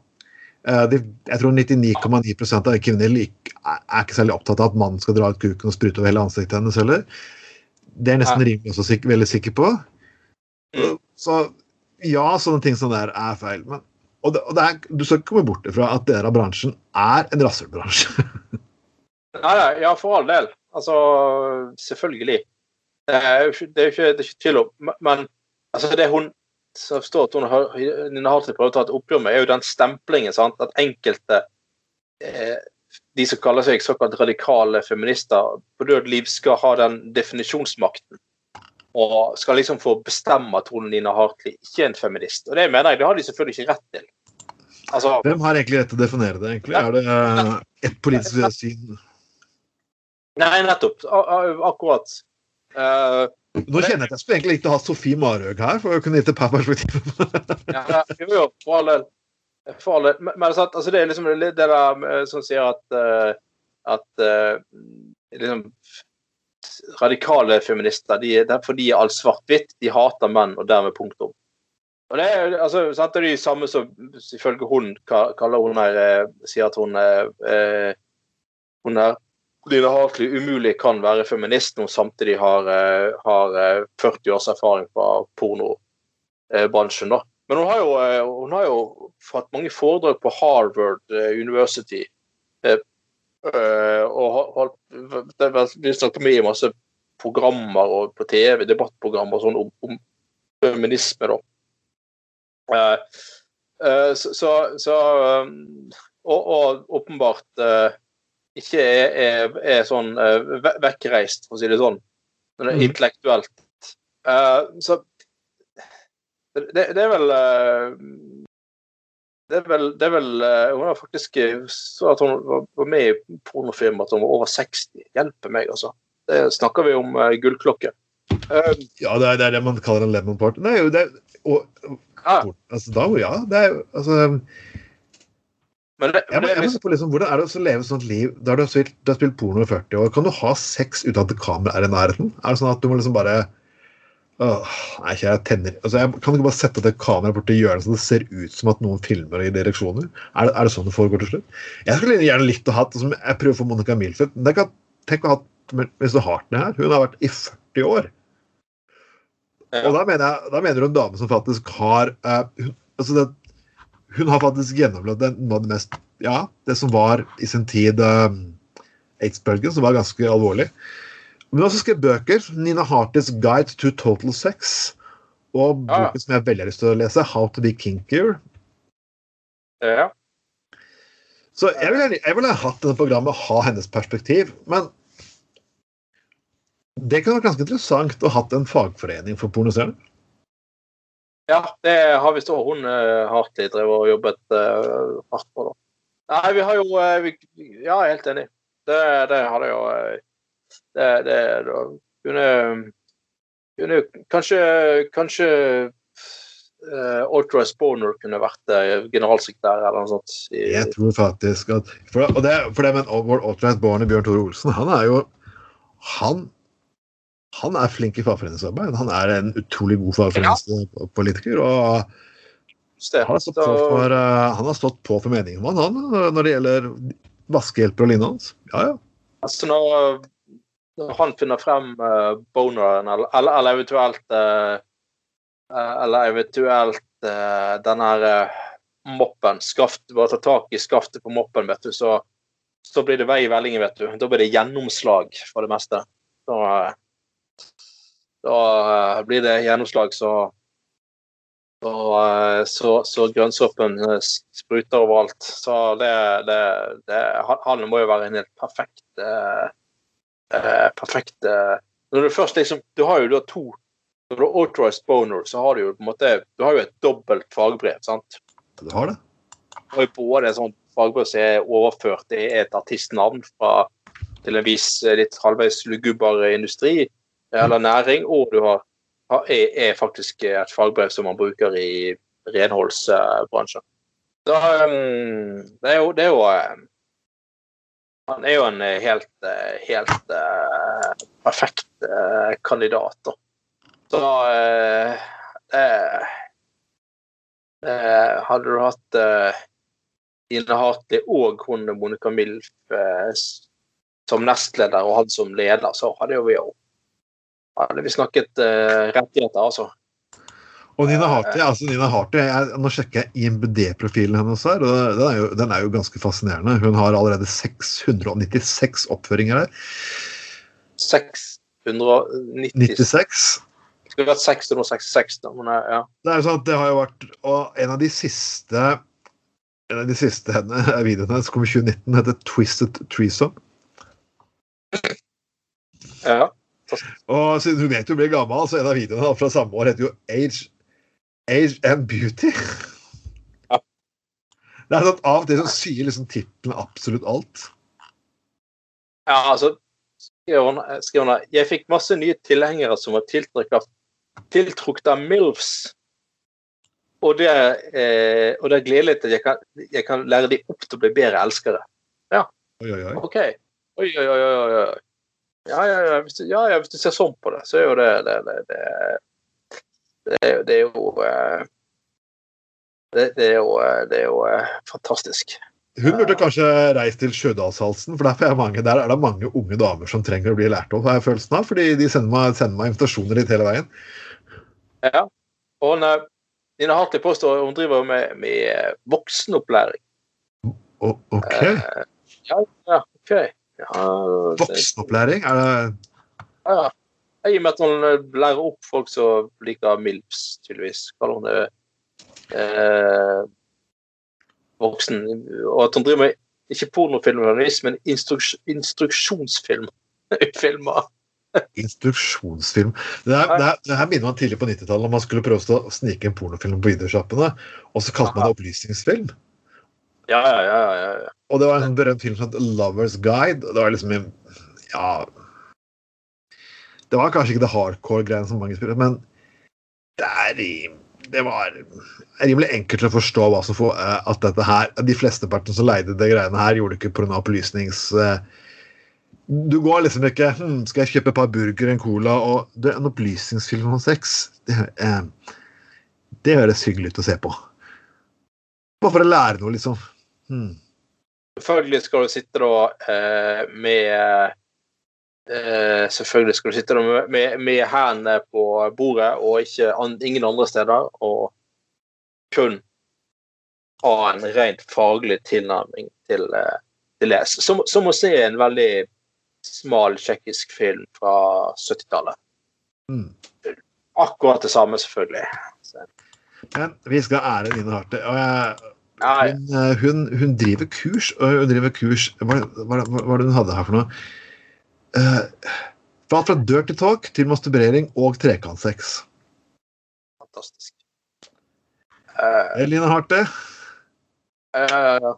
[0.69, 1.01] Eh, de,
[1.31, 5.33] jeg tror 99,9% av kvinner lik, er, ikke særlig opptatt av at mannen skal dra
[5.33, 7.05] ut kuken og sprute over hele ansiktet hennes heller.
[7.95, 9.73] Det er nesten rimelig også sikker, veldig sikker på.
[10.77, 10.97] Mm.
[11.21, 11.41] Så
[12.05, 13.65] ja, sånne ting som der er feil.
[13.69, 13.85] Men,
[14.25, 16.73] og det, og det er, du skal ikke komme bort ifra at deler av bransjen
[16.97, 18.25] er en rasshølbransje.
[19.41, 20.49] Nei, nei, ja, for all del.
[20.75, 20.95] Altså,
[21.81, 22.41] selvfølgelig.
[23.09, 24.71] Det er jo ikke, det er ikke, det er ikke om.
[24.81, 25.27] Men- Men
[25.77, 26.31] altså, det hun
[26.77, 27.69] som står at hun har,
[28.11, 30.33] Nina Hartley prøver å ta et oppgjør med, er jo den stemplingen.
[30.33, 30.55] sant?
[30.61, 31.43] At enkelte
[32.21, 32.57] eh,
[33.19, 38.19] de som kaller seg såkalt radikale feminister, på død liv skal ha den definisjonsmakten.
[38.95, 42.47] Og skal liksom få bestemme at hun Nina Hartley ikke er en feminist.
[42.49, 44.05] Og det mener jeg, det har de selvfølgelig ikke rett til.
[44.95, 46.51] Altså, Hvem har egentlig rett til å definere det?
[46.53, 46.77] egentlig?
[46.79, 49.01] Er det uh, et politisk syn?
[50.39, 51.03] Nei, nettopp.
[51.67, 52.15] Akkurat.
[52.75, 56.03] Uh, Nå kjenner jeg at jeg skulle egentlig ikke ha Sofie Marhaug her, for å
[56.03, 57.35] kunne gitt et par perspektiver.
[57.71, 59.05] Ja, jo, jo, for all del.
[59.79, 60.21] For all del.
[60.21, 61.75] Men, men altså, det er liksom det der
[62.31, 63.35] som sier at eh,
[63.85, 64.61] at eh,
[65.39, 65.73] liksom
[67.01, 69.75] radikale feminister de, derfor de er all svart-hvitt.
[69.81, 71.33] De hater menn, og dermed punktum.
[72.13, 73.89] Og det er altså, sant, det er de samme som
[74.37, 77.95] ifølge hun kaller hun her eh, Sier at hun er eh,
[78.85, 79.17] hun er
[79.73, 84.49] Lina Hartley umulig kan være feminist når hun samtidig har, eh, har eh, 40 års
[84.53, 87.15] erfaring fra pornobransjen.
[87.15, 87.23] da.
[87.49, 92.05] Men hun har jo, eh, hun har jo fått mange foredrag på Harvard eh, University.
[93.53, 94.79] Eh, og holdt-
[95.39, 96.71] det er vel- Vi snakker mye masse
[97.21, 99.99] programmer og på TV, debattprogrammer og sånn om, om
[100.65, 101.37] feminisme, da.
[102.73, 102.97] Uh,
[103.85, 104.95] uh, så, så, så
[105.45, 105.91] um,
[106.25, 107.93] og, og åpenbart uh,
[108.57, 110.15] ikke er, er, er sånn
[110.81, 111.99] vekkreist, for å si det sånn.
[112.59, 112.87] Men det er Mhm.
[112.89, 113.65] intellektuelt.
[114.81, 115.01] Så
[116.55, 117.33] det, det er vel
[119.55, 122.89] det er vel, det er vel eh, Hun har faktisk eh, så at hun var-
[122.91, 124.89] med i pornofilm at hun var over 60.
[125.15, 125.93] Hjelpe meg, altså.
[126.29, 127.93] Det snakker vi om uh, gullklokke.
[128.33, 130.63] Eh, Ja, det er, det er det man kaller en lemon party.
[130.65, 131.13] Det er
[131.45, 131.67] og,
[132.25, 132.39] ja,
[132.73, 134.31] altså, da, ja, det er altså,
[136.01, 137.89] men det, jeg, men jeg liksom, se på liksom, Hvordan er det å leve et
[137.91, 140.09] sånt liv der du har spilt, du har spilt porno i 40 år?
[140.15, 142.33] Kan du ha sex uten at kameraet er i nærheten?
[142.43, 143.45] Er det sånn at du må liksom bare
[144.43, 144.71] Åh,
[145.05, 148.01] nei, jeg tenner altså, jeg Kan ikke bare sette det kameraet borti hjørnet så det
[148.03, 150.09] ser ut som at noen filmer i direksjoner?
[150.35, 151.61] Er det, er det sånn det foregår til slutt?
[151.87, 154.35] Jeg skulle gjerne likt å ha som Jeg prøver å få Monica Milford.
[154.35, 154.75] Men tenk,
[155.11, 155.39] tenk å ha
[155.75, 156.19] Mr.
[156.25, 156.75] Hartney her.
[156.81, 158.11] Hun har vært i 40 år.
[159.83, 163.17] Og da mener, jeg, da mener du en dame som faktisk har uh, hun, altså
[163.17, 163.25] det,
[164.19, 167.99] hun har faktisk gjennomlevd noe av det mest Ja, det som var i sin tid
[168.03, 168.31] uh,
[169.23, 170.69] aids-bølgen, som var ganske alvorlig.
[171.55, 172.47] Men har også skrevet bøker.
[172.59, 174.97] Nina Hartis 'Guide to Total Sex'.
[175.55, 176.11] Og Ja.
[176.11, 178.41] boken som jeg veldig har lyst til å lese, 'How to be kinkier'.
[179.83, 180.09] ja.
[181.55, 184.51] Så jeg ville jeg ville hatt denne programmet, ha hennes perspektiv.
[184.67, 184.91] Men
[186.99, 189.95] det kunne vært ganske interessant å hatt en fagforening for pornoseere.
[191.49, 195.69] Ja, det har visst òg hun uh, Hartley drevet og jobbet uh, hardt på.
[195.69, 195.73] da.
[196.35, 197.37] Nei, vi har jo uh, vi,
[197.85, 198.49] Ja, jeg er helt enig.
[198.89, 200.19] Det, det hadde jo uh,
[200.95, 201.83] Det, det da
[202.25, 202.49] kunne,
[203.81, 204.61] kunne Kanskje,
[205.15, 205.49] kanskje
[205.91, 210.37] uh, Ultra Sponer kunne vært uh, generalsekretær eller noe sånt.
[210.55, 214.29] I, Jeg tror faktisk at For, og det, for det med vår Ultra Sponer, Bjørn
[214.29, 215.23] Tore Olsen, han er jo
[216.19, 216.49] Han
[217.61, 218.97] han er flink i fagforeningsarbeid.
[218.99, 221.61] Han er en utrolig god fagforeningspolitiker.
[221.63, 222.03] og
[223.13, 225.99] han har, stått på for, eh, han har stått på for meningen om han,
[226.35, 226.87] når det gjelder
[227.53, 228.55] vaskehjelper og lignende.
[228.73, 228.95] Ja, ja.
[229.45, 230.23] Altså når,
[231.01, 234.77] når han finner frem uh, boneren, eller, eller, eller eventuelt uh,
[235.75, 238.59] Eller eventuelt uh, den her uh,
[239.19, 242.19] moppen, skaft, bare ta tak i skaftet på moppen, vet du, så,
[242.87, 244.07] så blir det vei i vellingen, vet du.
[244.21, 246.05] Da blir det gjennomslag for det meste.
[246.49, 246.93] Uh,
[248.45, 248.59] da
[249.27, 250.35] blir det gjennomslag så
[251.85, 253.99] så, uh, så, så grønnsoppen
[254.57, 255.43] spruter overalt.
[255.43, 256.13] Så det,
[256.49, 256.61] det,
[257.11, 259.05] det han- må jo være en helt perfekt
[260.53, 261.77] eh, perfekt eh,
[262.13, 263.65] Når du først liksom Du har jo da to
[264.31, 266.85] Når du har authorized boner, så har du jo på en måte Du har jo
[266.85, 268.41] et dobbelt fagbrev, sant?
[268.81, 269.17] Du har det.
[269.75, 273.85] Du har jo både et sånt fagbrev som er overført til et artistnavn fra
[274.45, 277.09] til en viss eh, litt halvveis luguber industri
[277.55, 278.83] eller næring, og du har,
[279.31, 282.15] har er, er faktisk et fagbrev som man bruker i
[282.51, 283.85] renholdsbransjen.
[284.45, 286.83] Så um, det er jo, det er jo eh,
[288.27, 291.11] Han er jo en eh, helt, eh, helt uh,
[291.45, 293.33] perfekt uh, kandidat, da.
[294.11, 295.13] Så uh,
[297.85, 299.17] Hadde du hatt
[300.55, 302.71] Ine Hartley og hun Monica Milf
[304.31, 306.65] som nestleder og han som leder, så hadde jo vi jo
[307.77, 309.91] hadde vi snakket rettigheter, altså.
[310.95, 315.27] Og Nina Harty, altså Nina Harty jeg, Nå sjekker jeg IMBD-profilen hennes her, og den
[315.27, 316.77] er, jo, den er jo ganske fascinerende.
[316.85, 319.73] Hun har allerede 696 oppføringer her.
[321.03, 323.43] 690 96.
[324.15, 326.05] Skulle vært 666, da, men eh, ja.
[326.23, 328.83] Det er jo sånn at det har jo vært Og en av de siste
[329.93, 333.59] en av de siste henne, videoene hennes kom i 2019, heter 'Twisted Treesome'.
[336.25, 336.47] ja.
[337.33, 340.07] Og siden hun vet hun blir gammel, så en av videoene fra samme år heter
[340.07, 340.71] jo 'Age,
[341.51, 342.53] Age and Beauty'.
[343.71, 343.81] Ja.
[344.89, 347.67] Det er sånn at Av og til så sier liksom tittelen absolutt alt.
[349.29, 349.75] Ja, altså
[350.45, 355.73] skriver han Jeg fikk masse nye tilhengere som var tiltrukket av, MILFs.
[357.25, 357.49] Og det,
[357.97, 361.01] eh, og det er gledelig at jeg kan, jeg kan lære de opp til å
[361.01, 361.81] bli bedre elskere.
[362.83, 363.15] Oi, oi, oi.
[363.23, 363.37] OK.
[364.03, 364.27] Oi, oi.
[364.29, 364.41] oi,
[364.83, 364.97] oi.
[365.71, 367.87] Ja, ja, ja, hvis du, ja, ja, hvis du ser sånn på det, så er
[367.87, 368.81] jo det Det, det, det,
[370.29, 371.13] det, er, det er jo
[373.15, 373.79] det, det er jo,
[374.11, 374.43] det er jo
[374.91, 375.57] fantastisk.
[376.03, 376.65] Hun burde kanskje
[376.97, 380.51] reist til Sjødalshalsen, for derfor er mange, der er det mange unge damer som trenger
[380.51, 383.39] å bli lært opp, har jeg følelsen av, fordi de sender meg, sender meg invitasjoner
[383.39, 383.87] litt hele veien.
[385.07, 385.23] Ja.
[385.85, 386.07] Og hun,
[386.83, 390.03] Nina Hartley påstår hun driver med, med eh, voksenopplæring.
[391.05, 391.55] O- ok.
[391.63, 392.03] Eh,
[392.51, 392.59] ja,
[392.91, 393.35] ja, OK.
[393.85, 394.03] Ja,
[394.59, 395.47] Voksenopplæring?
[395.47, 395.69] Er det
[396.65, 396.91] Ja, ja.
[397.45, 401.11] I og med at hun eh, lærer opp folk som liker MILFs, tydeligvis.
[401.21, 401.65] Kaller hun det
[402.57, 403.43] eh,
[404.83, 405.21] voksen.
[405.73, 406.39] Og at han driver med
[406.73, 407.45] ikke pornofilm,
[407.85, 409.91] men instruks, instruksjonsfilm.
[410.63, 411.05] Filmer.
[411.79, 412.95] instruksjonsfilm?
[413.25, 415.79] Det, her, det, her, det her minner man tidlig på 90-tallet, når man skulle prøve
[415.79, 417.53] å snike en pornofilm på videosjappene,
[417.93, 419.29] og så kalte man det opplysningsfilm.
[420.33, 420.83] Ja, ja, ja.
[420.97, 421.33] ja, ja.
[421.53, 423.61] Og det var en sånn berømt film som het Lovers Guide.
[423.69, 424.31] og Det var liksom en
[424.95, 425.09] Ja
[427.11, 429.19] Det var kanskje ikke det hardcore-greiene som mange spiller, men
[430.21, 430.61] det er
[431.33, 431.73] det var
[432.43, 435.89] rimelig enkelt å forstå hva som får, eh, at dette her De fleste partene som
[435.89, 437.39] leide det greiene her, gjorde det ikke pga.
[437.39, 438.13] opplysnings...
[438.13, 438.39] eh,
[439.49, 442.95] Du går liksom ikke hm, Skal jeg kjøpe et par burger, en cola og det,
[442.97, 445.23] En opplysningsfilm om sex, det, eh,
[446.45, 447.51] det høres hyggelig ut å se på.
[449.01, 449.95] Bare for å lære noe, liksom.
[450.53, 450.75] Hmm.
[451.57, 452.73] Selvfølgelig skal du sitte da
[453.09, 454.53] eh, med
[455.51, 458.65] eh, Selvfølgelig skal du sitte med, med, med hendene på
[458.97, 461.09] bordet og ikke an, ingen andre steder.
[461.23, 461.53] Og
[462.55, 462.81] kun
[464.05, 466.79] ha en rent faglig tilnærming til, eh,
[467.21, 467.43] til det.
[467.49, 469.07] Som, som å se en veldig
[469.65, 471.35] smal tsjekkisk film fra
[471.81, 472.37] 70-tallet.
[473.13, 473.31] Mm.
[474.21, 475.47] Akkurat det samme, selvfølgelig.
[475.83, 476.05] Så,
[476.77, 478.21] Men vi skal ære Nina Harte.
[478.25, 478.91] Og jeg,
[479.25, 482.57] Hun, eh, hun, hun driver kurs, og hun driver kurs Hva
[482.91, 484.09] var det hun hadde her for noe?
[485.15, 485.41] Eh,
[486.31, 489.21] fra dirty talk til masturbering og trekantsex.
[490.43, 490.93] Fantastisk.
[492.35, 493.45] Eh, Lina Harte.
[494.75, 495.33] eh,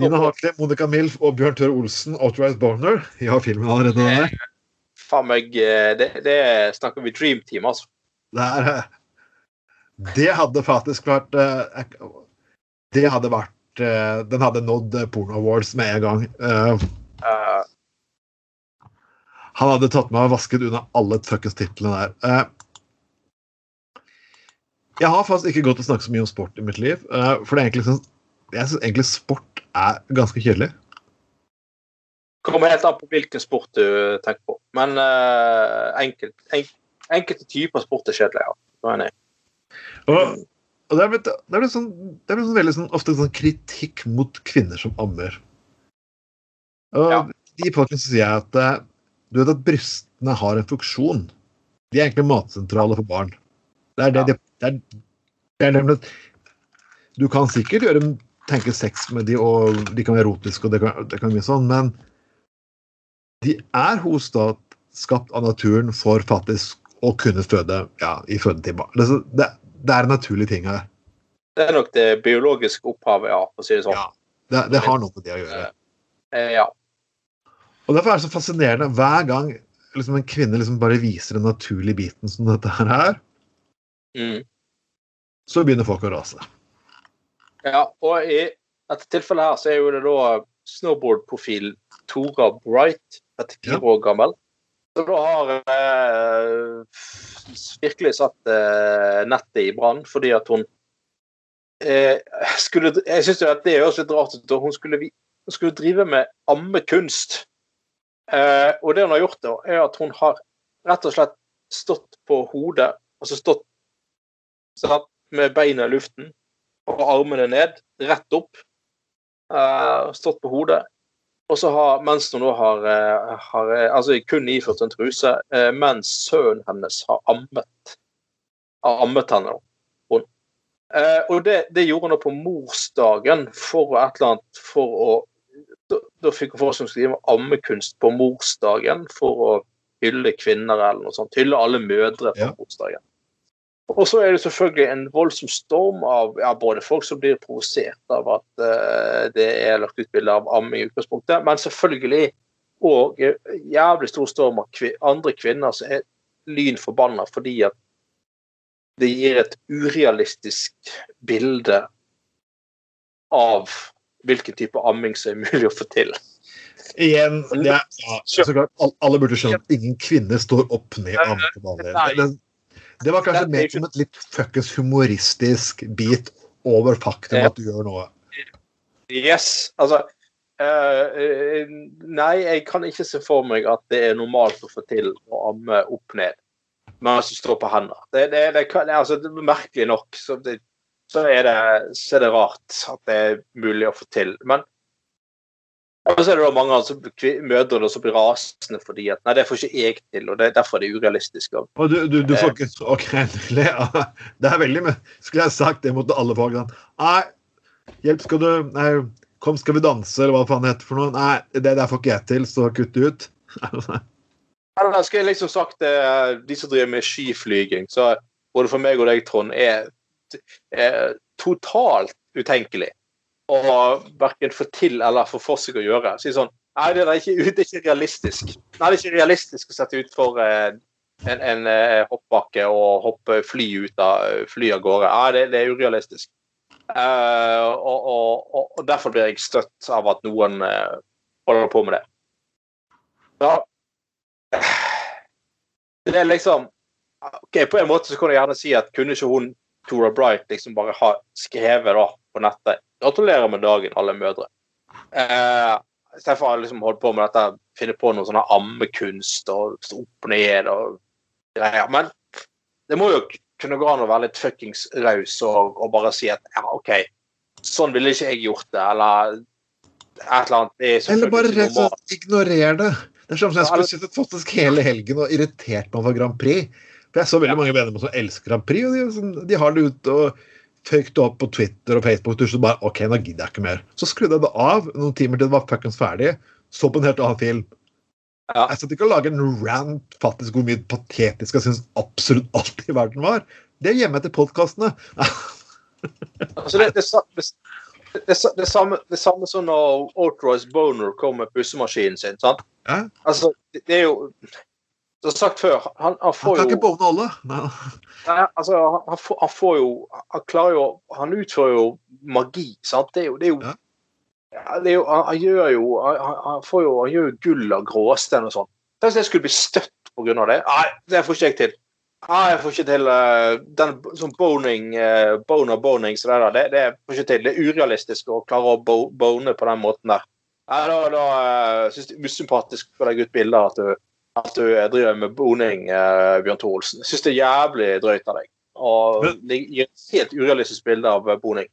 [0.00, 3.04] Lina Hartley, Monica Milf og Bjørn Tøre Olsen, Authorized Boner.
[3.20, 4.32] Jeg har filmen allerede der.
[4.96, 6.38] faen meg eh, det, det
[6.78, 7.86] snakker vi Dream Team, altså.
[8.32, 8.82] Det, er, eh,
[10.16, 11.84] det hadde faktisk vært eh,
[12.96, 16.26] Det hadde vært eh, Den hadde nådd eh, Porno Awards med en gang.
[16.40, 16.80] Uh,
[17.22, 17.62] Eh,
[19.62, 22.14] Han hadde tatt meg og vasket unna alle fuckings titlene der.
[22.26, 24.02] Eh,
[25.00, 27.04] jeg har faktisk ikke gått og snakket så mye om sport i mitt liv.
[27.14, 28.00] eh, for det er egentlig sånn,
[28.52, 30.72] jeg syns egentlig sport er ganske kjedelig.
[32.42, 34.56] kommer helt an på hvilken sport du tenker på.
[34.74, 36.72] Men eh, enkelt, enk,
[37.14, 38.56] enkelte typer sport er kjedelig, ja.
[38.82, 39.14] Nå er jeg.
[40.10, 40.40] Og,
[40.90, 41.86] og det er blitt, det er blitt, sånn,
[42.18, 45.38] det er blitt sånn veldig sånn, ofte sånn kritikk mot kvinner som ammer.
[46.98, 47.20] Og Ja.
[47.62, 48.58] de folkene sier jeg at
[49.32, 51.24] du vet at brystene har en funksjon.
[51.92, 53.32] De er egentlig matsentraler for barn.
[53.96, 54.26] Det er det, Ja.
[54.28, 55.00] de, det er,
[55.60, 55.98] det er nemlig
[57.20, 58.16] Du kan sikkert gjøre
[58.48, 61.44] tenke sex med de, og de kan være erotiske, og det kan, det kan mye
[61.44, 61.92] sånn, men
[63.44, 64.52] de er hos da
[64.96, 68.86] skapt av naturen for faktisk å kunne føde ja, i fødetime.
[68.96, 69.06] Det,
[69.36, 69.48] det,
[69.84, 70.86] det er en naturlig ting her.
[71.58, 73.98] Det er nok det biologiske opphavet, ja, for å si det sånn.
[73.98, 74.08] Ja.
[74.52, 75.66] Det, det har noe med det å gjøre.
[76.32, 76.66] Eh, ja.
[77.92, 79.50] Og Derfor er det så fascinerende hver gang
[79.92, 83.18] liksom, en kvinne liksom bare viser den naturlige biten som dette her er,
[84.16, 84.42] Mm.
[85.48, 86.36] så begynner folk å rase.
[87.64, 87.84] ja.
[88.04, 88.40] Og i
[88.90, 91.74] dette tilfellet her så er jo det da snowboardprofil
[92.08, 93.78] Tora Bright, 34 Ja.
[93.80, 94.34] år gammel.
[94.96, 96.84] Så da har eh,
[97.80, 100.64] virkelig satt eh, nettet i brann fordi at hun
[101.80, 102.18] eh,
[102.60, 104.50] skulle Jeg syns jo at det høres litt rart ut.
[104.60, 107.46] Hun skulle, hun skulle drive med ammekunst.
[108.32, 110.38] Eh, og det hun har gjort, da, er at hun har
[110.88, 111.34] rett og slett
[111.72, 113.64] stått på hodet, altså stått
[114.80, 116.32] sant, med beina i luften
[116.90, 118.56] og armene ned, rett opp.
[119.52, 120.80] eh, stått på hodet.
[121.52, 125.34] Og så har, mens hun da har, eh, har eh, altså kun iført en truse,
[125.52, 127.96] eh, mens sønnen hennes har ammet.
[128.82, 129.52] Har ammet henne.
[129.52, 129.60] da.
[130.94, 135.12] Eh, og det, det gjorde hun da på morsdagen for et eller annet for å
[135.92, 139.54] Da, da fikk hun som skrive ammekunst på morsdagen for å
[140.02, 141.36] hylle kvinner eller noe sånt.
[141.38, 142.52] Hylle alle mødre på Ja.
[142.58, 143.02] morsdagen.
[143.92, 148.14] Og så er det selvfølgelig en voldsom storm av ja, både folk som blir provosert
[148.14, 152.30] av at uh, det er lagt ut bilder av amming i utgangspunktet, men selvfølgelig
[152.82, 153.20] òg
[153.70, 156.06] jævlig stor storm av kvi andre kvinner som er
[156.50, 157.76] lynforbanna fordi at
[159.02, 160.74] det gir et urealistisk
[161.26, 161.82] bilde
[163.32, 163.70] av
[164.28, 166.12] hvilken type amming som er mulig å få til.
[167.00, 168.72] Igjen, det er, ja, så klart,
[169.04, 172.30] alle burde skjønne at ingen kvinne står opp ned og ammer på vanlig.
[173.02, 176.32] Det, var kanskje er mer som et litt fuckings humoristisk bit
[176.68, 178.08] over faktum at du gjør noe.
[179.12, 179.98] Yes, altså
[180.62, 181.72] eh, eh,
[182.08, 185.48] Nei, jeg kan ikke se for meg at det er normalt å få til å
[185.50, 186.38] amme opp ned
[187.02, 187.98] mens du står på hendene.
[188.14, 190.60] Det, det, det, det, altså, det er merkelig nok så, det,
[191.12, 191.56] så, er det,
[191.98, 194.34] så er det rart at det er mulig å få til.
[194.48, 194.64] Men
[196.10, 196.96] og så er det da mange altså,
[197.46, 200.80] mødre som blir rasende fordi at nei, det får ikke jeg til, og det, derfor
[200.80, 201.54] er det urealistisk.
[201.60, 202.40] Og, du, du, du Eh.
[202.40, 203.04] får ikke så OK,
[203.54, 203.68] le.
[204.42, 204.82] Det er veldig
[205.20, 207.20] Skulle jeg sagt det mot alle folk sånn Nei,
[208.08, 208.88] hjelp, skal du Nei,
[209.46, 211.14] kom, skal vi danse, eller hva faen det heter for noe?
[211.14, 213.28] Nei, det der får ikke jeg til, så kutt ut.
[214.80, 215.94] Eller skulle jeg liksom sagt det,
[216.48, 218.14] de som driver med skiflyging, så
[218.56, 219.90] både for meg og deg, Trond, er,
[220.70, 222.90] er totalt utenkelig
[223.52, 223.60] å
[224.20, 226.16] verken få til eller få for seg å gjøre.
[226.22, 228.54] Si sånn Nei, det er ikke, det er ikke realistisk.
[228.78, 230.70] Nei, det er ikke realistisk å sette ut for eh,
[231.28, 235.10] en, en eh, hoppbakke og hoppe fly ut av fly av gårde.
[235.12, 236.30] Nei, det, det er urealistisk.
[236.96, 240.96] Eh, og, og, og, derfor blir jeg støtt av at noen eh,
[241.48, 242.02] holder på med det.
[243.44, 243.54] Ja,
[246.06, 246.68] det er liksom
[247.20, 249.52] ok, På en måte så kan du gjerne si at kunne ikke hun
[249.88, 254.46] Tora Bright liksom bare har skrevet da på nettet 'Gratulerer med dagen, alle mødre'.
[255.10, 255.78] Eh,
[256.16, 260.68] Istedenfor å liksom holde på med dette, finne på noe sånn ammekunst og opp ned
[260.68, 260.98] og
[261.56, 261.88] greier.
[261.90, 262.10] Men
[262.88, 263.22] det må jo
[263.62, 266.92] kunne gå an å være litt fuckings raus og, og bare si at ja, OK,
[267.64, 269.40] sånn ville ikke jeg gjort det, eller
[270.20, 270.74] et eller annet.
[270.78, 272.92] Det er Eller bare rett og slett ignorer det.
[273.22, 276.36] Det er som om jeg skulle sittet faktisk hele helgen og irritert meg over Grand
[276.40, 276.68] Prix.
[277.12, 279.76] For jeg så veldig mange venner som elsker Grand Prix, og de, sånn- de har
[279.76, 280.40] det ute og
[280.88, 283.64] føyk det opp på Twitter og Facebook, og så bare OK, nå gidder jeg ikke
[283.68, 283.82] mer.
[284.00, 286.32] Så skrudde jeg det av noen timer til det var fuckings ferdig.
[286.72, 287.60] Så på en helt annen film.
[288.56, 288.64] Ja.
[288.72, 292.82] Jeg satt ikke og laget en rant faktisk hvor mye patetisk jeg syns absolutt alt
[292.90, 293.44] i verden var.
[293.84, 294.92] Det er hjemme til podkastene.
[296.56, 297.04] Altså, det, det,
[297.38, 297.44] det,
[298.26, 302.34] det, det, samme, det samme som når Outrice Boner kom med pussemaskinen sin.
[302.42, 302.64] sant?
[302.88, 303.04] Ja.
[303.22, 304.32] Altså, det, det er jo
[305.22, 307.28] Som sagt før, han, han Han kan ikke bovne alle.
[307.46, 307.60] Nei.
[308.58, 309.90] Altså, han, får, han får jo
[310.34, 310.86] Han klarer jo
[311.18, 311.86] Han utfører jo
[312.22, 313.12] magi, sant?
[313.14, 313.74] Det er jo, det er jo, Ja.
[314.56, 317.78] ja, det er jo han, han gjør jo han, får jo Han gjør jo gull
[317.78, 318.70] av gråstein og sånn.
[319.02, 320.34] Hvis jeg skulle bli støtt pga.
[320.46, 320.58] det.
[320.66, 321.78] Nei, det får ikke jeg til.
[322.28, 326.52] Nei, jeg får ikke til uh, den sånn boning uh, Boner boning så det, der,
[326.54, 327.46] det, det får ikke til.
[327.46, 330.26] Det er urealistisk å klare å bo, bone på den måten der.
[330.70, 333.90] Nei, da, da uh, syns jeg det er usympatisk å legge ut bilder at du,
[334.40, 337.02] at du driver med boning, eh, Bjørn Tore Olsen.
[337.02, 338.48] Jeg syns det er jævlig drøyt av deg.
[338.82, 341.68] Og det gir et helt urealistisk bilde av eh, boning.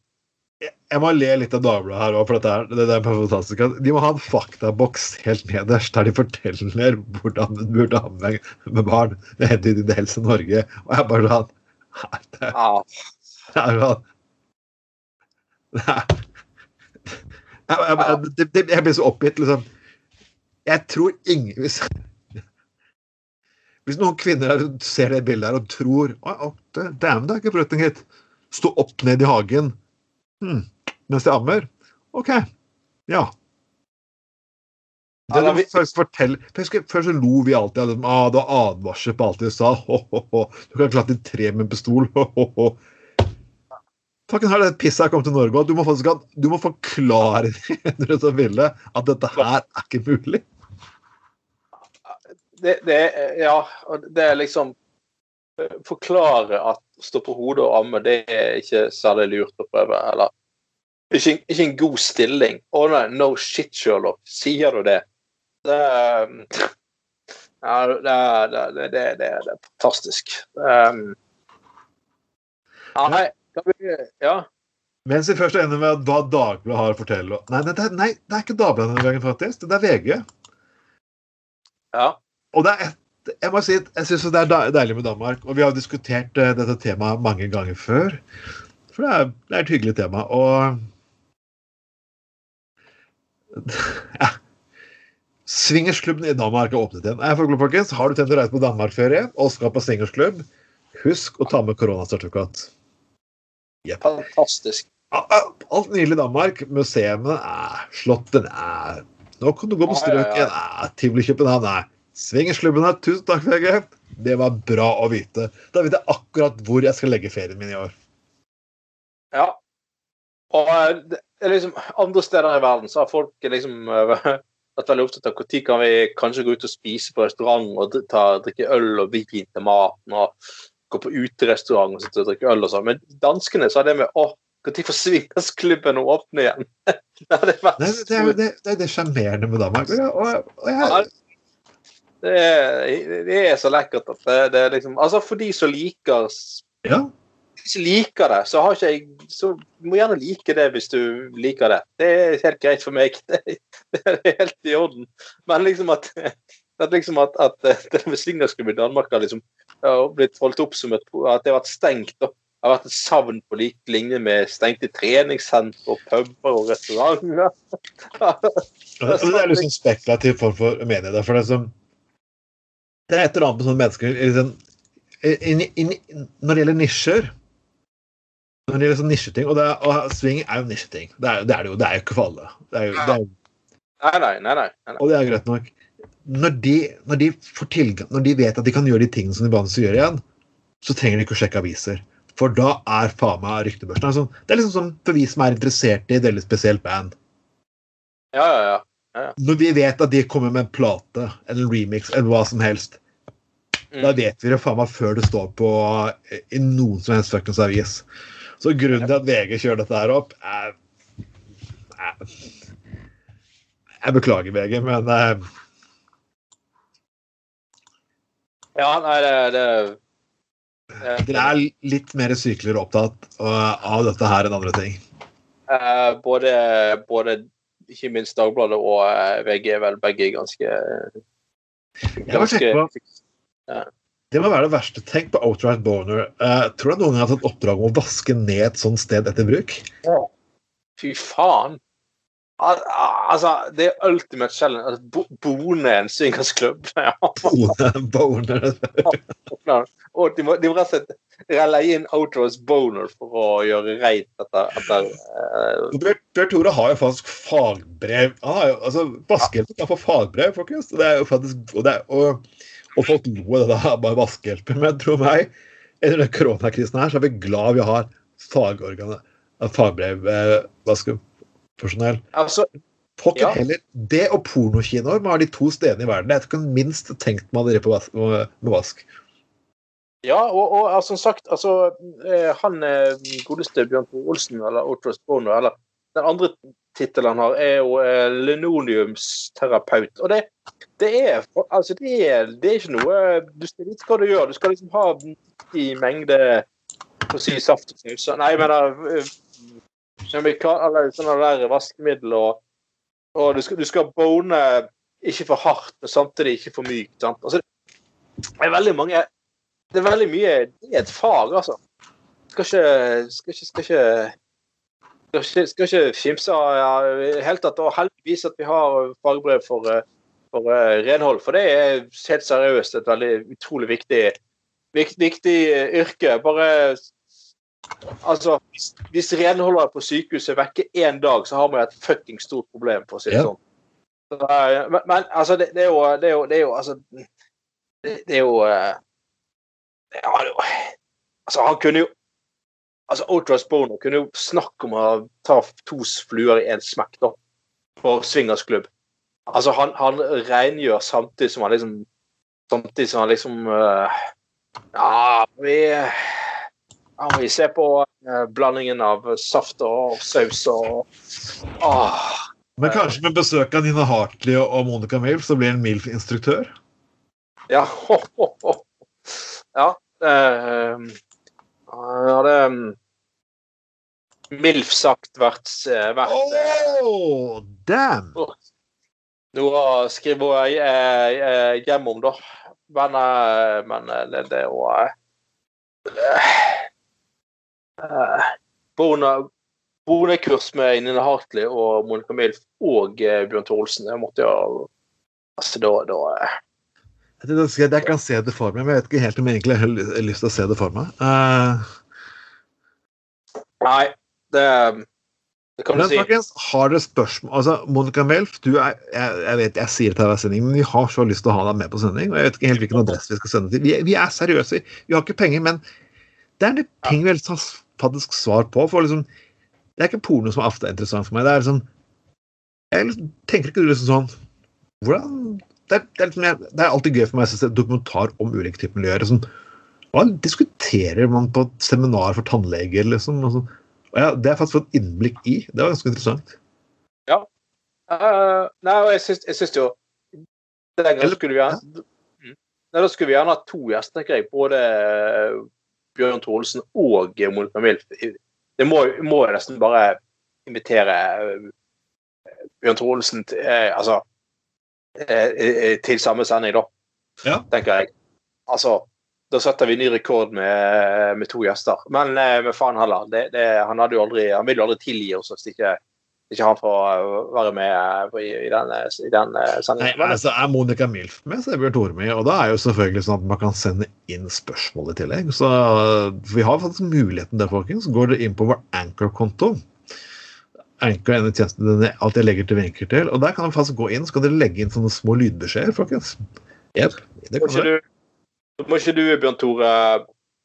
[0.59, 3.61] Jeg må le litt av Dagbladet her òg, for dette er, det, er fantastisk.
[3.79, 8.43] De må ha en faktaboks helt nederst der de forteller hvordan du burde ha med,
[8.67, 10.65] med barn med hensyn til Helse Norge.
[10.83, 11.55] Og jeg bare sånn
[11.99, 12.49] Nei, det
[13.63, 14.03] er sånn
[15.79, 16.01] Nei.
[17.69, 19.63] Jeg, jeg, jeg, jeg blir så oppgitt, liksom.
[20.67, 21.69] Jeg tror ingen
[23.89, 27.41] Hvis, noen kvinner ser det bildet her og tror Å, å, det- Dæven, det er
[27.41, 28.03] ikke forretning hit.
[28.53, 29.71] Stå opp ned i hagen
[30.43, 30.61] hmm.
[31.09, 31.65] mens de ammer.
[32.13, 32.29] OK.
[33.09, 33.23] Ja.
[35.29, 37.97] Det er du vi- først fortell, Før så lo vi alltid av det.
[38.05, 39.73] Ah, det var advarsel på alt de sa.
[39.73, 40.45] Ho, ho, ho.
[40.69, 42.09] Du kan klatre i tre med en pistol.
[42.13, 42.69] Ho, ho, ho.
[44.29, 47.49] Fucking her, det pisset her kom til Norge, og du må faktisk du må forklare
[48.05, 50.43] de som ville at dette her er ikke mulig.
[52.63, 52.99] Det, det
[53.39, 53.67] Ja,
[54.07, 54.73] det er liksom
[55.61, 59.67] eh, Forklare at å stå på hodet og amme, det er ikke særlig lurt å
[59.71, 59.99] prøve.
[60.11, 60.33] Eller
[61.15, 62.59] ikke, ikke en god stilling.
[62.75, 64.19] Å nei, no shit, Sherlock.
[64.27, 64.99] Sier du det?
[65.67, 66.27] Det er
[67.61, 70.31] ja, det, det, det, det, er fantastisk.
[70.55, 71.15] Um,
[72.95, 74.37] ja, nei, kan vi Ja.
[75.09, 78.35] Mens vi først ender med hva Dagbladet har å fortelle Nei, nei, det nei, det
[78.35, 79.63] er ikke Dagbladet denne gangen, faktisk.
[79.67, 80.09] Det er VG.
[81.95, 82.09] ja.
[82.57, 82.97] Og det er et,
[83.43, 85.43] jeg må si jeg syns det er deilig med Danmark.
[85.45, 88.15] Og vi har diskutert eh, dette temaet mange ganger før.
[88.93, 90.25] For det er, det er et hyggelig tema.
[90.33, 90.79] Og
[94.21, 94.29] ja.
[95.49, 97.57] Swingersklubben i Danmark har åpnet igjen.
[97.57, 100.43] Folkens, Har du tenkt å reise på Danmarkferie og skal på swingersklubb,
[101.01, 102.67] husk å ta med koronasertifikat.
[104.03, 104.85] Fantastisk.
[105.09, 106.61] Alt nydelig i Danmark.
[106.69, 107.39] Museene,
[108.03, 109.01] slottet eh.
[109.39, 110.89] Nå kan du gå på Ja, ja, ja.
[110.99, 111.63] Tivoli København.
[111.63, 111.98] Nei.
[112.19, 112.93] Swingersklubbene.
[113.05, 113.79] Tusen takk, VG.
[114.19, 115.47] Det var bra å vite.
[115.73, 117.93] Da vet jeg akkurat hvor jeg skal legge ferien min i år.
[119.35, 119.47] Ja.
[120.57, 125.37] Og eh, liksom andre steder i verden så har folk liksom vært veldig opptatt av
[125.37, 129.13] når kan vi kanskje gå ut og spise på restaurant og ta, drikke øl og
[129.33, 130.51] vin til maten og
[130.89, 132.87] gå på uterestaurant og sitte og drikke øl og sånn.
[132.89, 134.31] Men danskene sa det med å
[134.67, 136.65] når får swingersklubben å åpne igjen?
[136.89, 137.53] det er det,
[138.09, 139.87] det det, det, det sjarmerende med Danmark.
[139.87, 141.11] Og, jeg- og, og Ja, jeg,
[142.25, 145.71] det, er, det er så lekkert at det, det er liksom Altså for de som
[145.71, 146.27] liker
[146.87, 146.99] ja.
[147.07, 150.91] de som liker det, så har ikke jeg Så du må gjerne like det hvis
[150.91, 150.99] du
[151.39, 151.79] liker det.
[151.99, 153.17] Det er helt greit for meg.
[153.29, 153.57] Det,
[153.95, 155.07] det er helt i orden.
[155.49, 157.55] Men liksom at, at, liksom at, at
[157.91, 159.41] det med swingersklubben i Danmark har liksom
[159.83, 162.15] har blitt holdt opp som et At det har vært stengt.
[162.21, 162.29] Da.
[162.59, 167.53] Det har vært et savn på lik linje med stengte treningssenter, puber og restauranter.
[168.99, 171.69] Det er liksom spekulativ form for det, For det, er som,
[173.09, 174.53] det er et eller annet med sånne mennesker liksom,
[175.23, 177.25] in, in, in, Når det gjelder nisjer
[178.69, 181.11] Når det gjelder sånn nisjeting Og, det og swing er jo nisjeting.
[181.17, 181.79] Det er, det er det jo.
[181.79, 182.53] Det er jo ikke for alle.
[182.69, 183.27] Det er jo, det er,
[183.99, 184.53] Nei, nei, nei.
[184.55, 184.95] nei, nei.
[184.95, 185.65] og det er greit nok.
[186.39, 186.75] Når de,
[187.09, 189.51] når de får tilgang Når de vet at de kan gjøre de tingene som de
[189.51, 190.21] vanligvis gjør igjen,
[190.85, 192.03] så trenger de ikke å sjekke aviser.
[192.39, 195.57] For da er faen meg ryktebørsen altså, Det er liksom sånn for vi som er
[195.57, 197.17] interessert i et veldig spesielt band.
[198.37, 198.77] Ja, ja, ja.
[199.17, 202.61] Når vi vet at de kommer med en plate eller en remix eller hva som
[202.63, 202.99] helst,
[203.89, 204.03] Mm.
[204.03, 205.69] da vet vi det faen meg før det står på
[206.29, 207.93] eh, i noen som helst fuckings avis.
[208.61, 210.75] Så grunnen til at VG kjører dette her opp, er,
[211.97, 212.35] er
[214.05, 215.41] Jeg beklager, VG, men er,
[218.77, 219.65] Ja, nei, det, det,
[220.99, 221.63] det dere er
[221.95, 224.99] litt mer sykler opptatt eh, av dette her enn andre ting.
[225.69, 226.53] Uh, både,
[227.09, 227.41] både
[227.89, 230.73] ikke minst Dagbladet og eh, VG er vel begge ganske
[232.29, 232.71] ganske
[234.29, 235.01] Det må være det verste.
[235.09, 236.27] Tenk på outright boner.
[236.37, 239.27] Uh, tror du noen gang har tatt oppdrag om å vaske ned et sånt sted
[239.29, 239.73] etter bruk?
[241.01, 241.79] Fy faen.
[242.59, 242.81] Al
[243.31, 244.97] altså, det er ultimate challenge.
[244.97, 246.89] at Bo Bone en swingersklubb.
[246.99, 247.13] Ja.
[247.41, 249.87] Boner, boner.
[250.13, 253.95] Og de må, de må rett og slett relle inn Outros boner for å gjøre
[254.01, 255.85] reit etter, etter uh...
[255.95, 258.35] Bjørn Bjørn Tore har jo faktisk fagbrev.
[258.43, 260.91] Han har jo, altså, Vaskehjelpen kan få fagbrev, folkens.
[260.91, 262.43] Det er jo faktisk, og, det er, og,
[262.97, 264.83] og folk lo av det der, bare vaskehjelpen.
[264.83, 265.55] Men tro meg,
[266.03, 268.11] etter den koronakrisen her, så er vi glad vi har
[268.49, 269.23] fagorganet,
[269.75, 270.59] fagbrev, eh,
[271.79, 272.21] vaskepersonell.
[272.33, 272.65] Altså,
[273.19, 273.51] Pokker Ja.
[273.51, 273.77] heller.
[273.93, 277.65] Det og pornokinoer må være de to stedene i verden jeg kunne minst tenkt meg
[277.65, 279.05] å drive på vas med vask.
[280.23, 281.91] ja, og, og altså, som sagt, altså
[282.25, 283.15] eh, Han eh,
[283.45, 285.71] godeste Bjørn Tore Olsen, eller Outros Bono, eller
[286.15, 286.49] den andre
[286.95, 290.19] tittelen han har, er jo eh, linoleumsterapeut.
[290.19, 290.45] Og det,
[290.99, 294.47] det er altså det er, det er ikke noe Du skal vite hva du gjør.
[294.47, 295.11] Du skal liksom ha
[295.75, 296.63] i mengde
[297.27, 298.31] for å si saft og saus.
[298.37, 299.27] Nei, jeg mener
[300.33, 302.61] eh, eller sånne der vaskemiddel og,
[303.39, 304.61] og du skal, du skal bone
[305.21, 307.17] ikke for hardt, men samtidig ikke for mykt.
[307.21, 307.41] Sant?
[307.43, 307.59] Altså,
[308.39, 309.23] det er veldig mange
[309.89, 311.75] Det er veldig mye Det er et fag, altså.
[312.53, 314.03] Skal ikke Skal ikke, skal ikke
[315.29, 317.79] skal ikke, skal ikke kimse av ja, helt tatt.
[317.81, 320.05] Og heldigvis at vi har fagbrev for, eh,
[320.49, 321.41] for uh, renhold.
[321.45, 324.23] For det er helt seriøst et veldig utrolig viktig,
[324.97, 326.39] viktig, viktig eh, yrke.
[326.41, 326.69] Bare
[328.27, 332.39] Altså, hvis, hvis renholdere på sykehuset er vekke én dag, så har vi et fucking
[332.41, 333.59] stort problem, for å si det sånn.
[334.31, 336.93] Eh, men, men altså, det, det, er jo, det, er jo, det er jo Altså
[338.03, 338.93] Det, det er jo eh,
[340.13, 340.33] ja,
[341.47, 342.07] Altså, han kunne jo
[343.09, 345.05] Altså, Outros Bono kunne jo snakke om å
[345.47, 345.57] ta
[345.89, 345.97] to
[346.29, 347.31] fluer i én smekk, da.
[347.97, 348.85] For swingersklubb.
[349.49, 351.95] Altså, han, han rengjør samtidig som han liksom
[352.69, 354.19] Samtidig som han liksom uh,
[354.93, 355.79] Ja, vi
[357.19, 357.87] ja, må vi se på
[358.27, 361.05] eh, blandingen av saft og saus og
[361.83, 362.21] Åh.
[362.79, 366.69] Men kanskje med besøk av Nina Hartley og Monica Milf, så blir han MILF-instruktør?
[367.67, 367.83] Ja.
[368.07, 368.75] Ho, ho, ho.
[369.75, 369.89] Ja.
[370.23, 371.03] Eh,
[371.91, 372.79] hadde um,
[374.63, 378.31] MILF sagt vært, eh, vært eh, Oh, damn!
[379.57, 382.33] noe å skrive eh, eh, hjem om, da.
[382.95, 384.85] Men, eh, men eh, det, jo
[388.03, 388.47] eh,
[388.99, 389.43] eh,
[390.09, 394.09] Bonekurs med Nina Hartley og Monica Milf og eh, Bjørn Tore Olsen.
[394.09, 394.87] Jeg måtte jo
[395.59, 396.57] Altså, da, da eh,
[397.43, 399.79] Jeg, jeg, kan se det for meg, men jeg vet ikke helt om jeg egentlig
[399.81, 399.91] har
[400.23, 401.09] lyst til å se det for meg.
[401.19, 401.83] Uh...
[403.83, 404.05] Nei,
[404.55, 404.65] det,
[405.79, 406.17] det kan du men si.
[406.19, 410.19] folkens, har dere spørsmål altså, Monica Melf, du er, jeg, jeg vet jeg sier det
[410.19, 412.33] til hver sending, men vi har så lyst til å ha deg med på sending.
[412.33, 413.85] og Jeg vet ikke helt hvilken adresse vi skal sende til.
[413.87, 414.81] Vi, vi er seriøse.
[415.07, 415.79] Vi har ikke penger, men
[416.59, 417.39] det er en ting vi har
[418.01, 418.87] faktisk svar på.
[418.89, 419.23] for liksom,
[419.97, 421.45] Det er ikke porno som ofte er interessant for meg.
[421.47, 421.81] Det er liksom
[422.91, 424.29] jeg liksom, Tenker ikke du liksom sånn
[425.05, 427.69] hvordan, det, er, det, er liksom, jeg- det er alltid gøy for meg å se
[427.71, 429.21] dokumentar om ulike typer miljøer.
[429.23, 429.43] Liksom,
[430.11, 433.43] hva diskuterer man på et seminar for tannleger, liksom?
[433.45, 433.69] Og sånn.
[434.09, 435.59] Og ja, det har jeg faktisk fått innblikk i.
[435.69, 436.55] Det var ganske interessant.
[438.09, 439.91] Eh, nei, og jeg syns, jo
[440.97, 442.03] Den gangen skulle vi gjerne
[442.41, 442.55] Mm.
[442.93, 444.25] Nei, Da skulle vi gjerne ha to gjester.
[444.51, 444.79] Både
[446.17, 448.05] Bjørn Tore og Monica Milf.
[448.09, 450.19] Det må, må jo nesten bare
[450.69, 451.69] invitere eh,
[452.81, 454.21] Bjørn Tore til, eh, altså,
[455.19, 456.83] eh, til samme sending, da.
[457.45, 457.61] Ja.
[457.71, 458.13] Tenker jeg.
[458.69, 458.99] Altså,
[459.51, 462.01] da setter vi ny rekord med, med to gjester.
[462.13, 463.25] Men, men faen heller.
[463.31, 465.95] Det, det, han, hadde jo aldri, han vil jo aldri tilgi oss hvis ikke,
[466.49, 469.53] ikke han får eh, være med eh, i, i den, eh, i den
[469.85, 470.17] sendingen.
[470.17, 470.29] Nei.
[470.33, 472.31] Altså Er Monica Milf med, så er Bjørn Tore med.
[472.33, 475.53] Og da er jo selvfølgelig sånn at man kan sende inn spørsmål i tillegg.
[475.53, 475.69] Så
[476.49, 478.09] vi har faktisk muligheten der, folkens.
[478.09, 479.75] Går dere inn på vår Anchor-konto
[481.05, 483.29] Anchor er en tjeneste den jeg alltid legger til vinker til.
[483.31, 485.95] Og der kan dere faktisk gå inn så kan dere legge inn sånne små lydbeskjeder,
[485.95, 486.33] folkens.
[486.97, 487.15] Jepp.
[487.47, 488.09] Det må kan ikke du,
[488.89, 489.91] må ikke du, Bjørn Tore,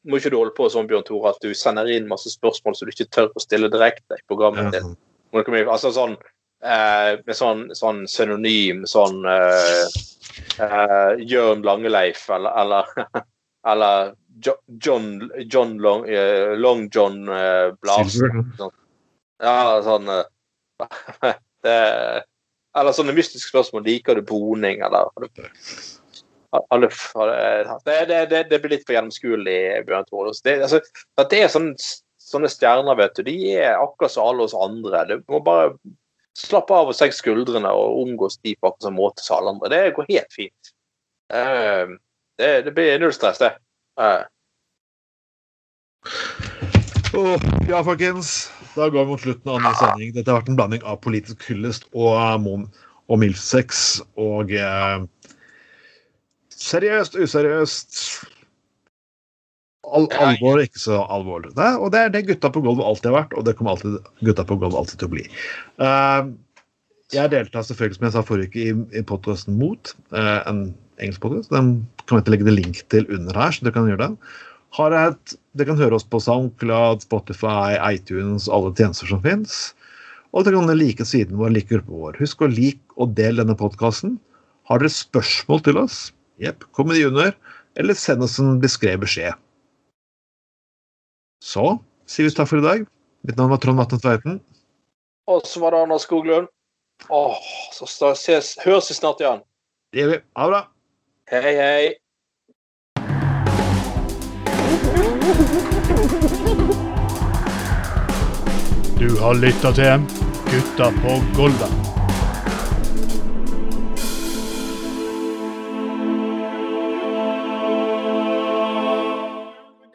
[0.09, 2.89] må ikke du holde på sånn, Bjørn Tore, at du sender inn masse spørsmål som
[2.89, 4.83] du ikke tør å stille direkte i programmet ditt?
[4.83, 4.91] Ja.
[4.91, 5.04] Milf,
[5.35, 6.15] Altså sånn
[6.63, 9.97] eh, med sånn, sånn synonym sånn eh,
[10.63, 12.93] eh, Jørn Langeleif eller eller,
[13.71, 14.13] eller
[14.79, 18.09] John, John Long, eh, Long John eh, Blasen.
[18.09, 18.71] Silver.
[19.43, 20.25] Ja, sånn eh,
[21.63, 21.75] det,
[22.75, 23.85] Eller sånne mystiske spørsmål.
[23.87, 25.11] Liker du boning, eller
[27.85, 27.95] det,
[28.31, 29.57] det, det, blir litt for gjennomskuelig,
[29.87, 30.31] Bjørn Tore.
[30.43, 30.79] Det, altså,
[31.19, 31.75] at det er sånne,
[32.25, 33.25] sånne stjerner, vet du.
[33.27, 35.03] De er akkurat som alle oss andre.
[35.09, 35.75] Du må bare
[36.35, 39.71] slappe av og senke skuldrene og omgås de på akkurat samme måte som alle andre.
[39.71, 40.73] Det går helt fint.
[41.33, 41.95] Uh,
[42.35, 43.53] Det, det blir null stress, det.
[43.95, 44.25] Uh.
[47.15, 48.51] Oh, ja, folkens.
[48.75, 50.09] Da går vi mot slutten av ny sending.
[50.17, 52.67] Dette har vært en blanding av politisk hyllest og, eh, mon-
[53.07, 55.05] og milfsex og eh,
[56.51, 58.01] seriøst, useriøst.
[59.93, 61.51] Al alvor, ikke så alvorlig.
[61.57, 63.99] Det, og det er det gutta på gulvet alltid har vært, og det kommer alltid,
[64.25, 65.25] gutta på gulvet alltid til å bli.
[65.81, 66.31] Uh,
[67.13, 70.65] jeg deltar selvfølgelig, som jeg sa forrige uke, i, i podkasten Mot, Uh, en
[71.01, 71.51] engelsk podkast.
[71.53, 74.35] Den kan jeg ikke legge det link til under her, så dere kan gjøre det.
[74.75, 79.75] Har et, dere kan høre oss på SoundCloud, Spotify, iTunes, alle tjenester som fins.
[80.35, 82.19] Og dere kan like siden vår, like gruppa vår.
[82.23, 84.17] Husk å like og del denne podkasten.
[84.67, 85.99] Har dere spørsmål til oss,
[86.41, 87.35] jepp, kom med de under,
[87.79, 89.35] eller send oss en beskrevet beskjed.
[91.43, 91.65] Så
[92.09, 92.85] sier vi takk for i dag.
[93.25, 94.41] Mitt navn var Trond Vatne Tveiten.
[95.27, 96.47] og så var det Anders Skoglund.
[97.09, 97.37] Åh,
[97.73, 99.41] så ses, høres vi snart igjen.
[99.93, 100.19] Det gjør vi.
[100.37, 100.61] Ha det bra.
[101.31, 101.95] Hei, hei.
[108.99, 110.05] Du har lytta til
[110.51, 111.84] Gutta på Golvet.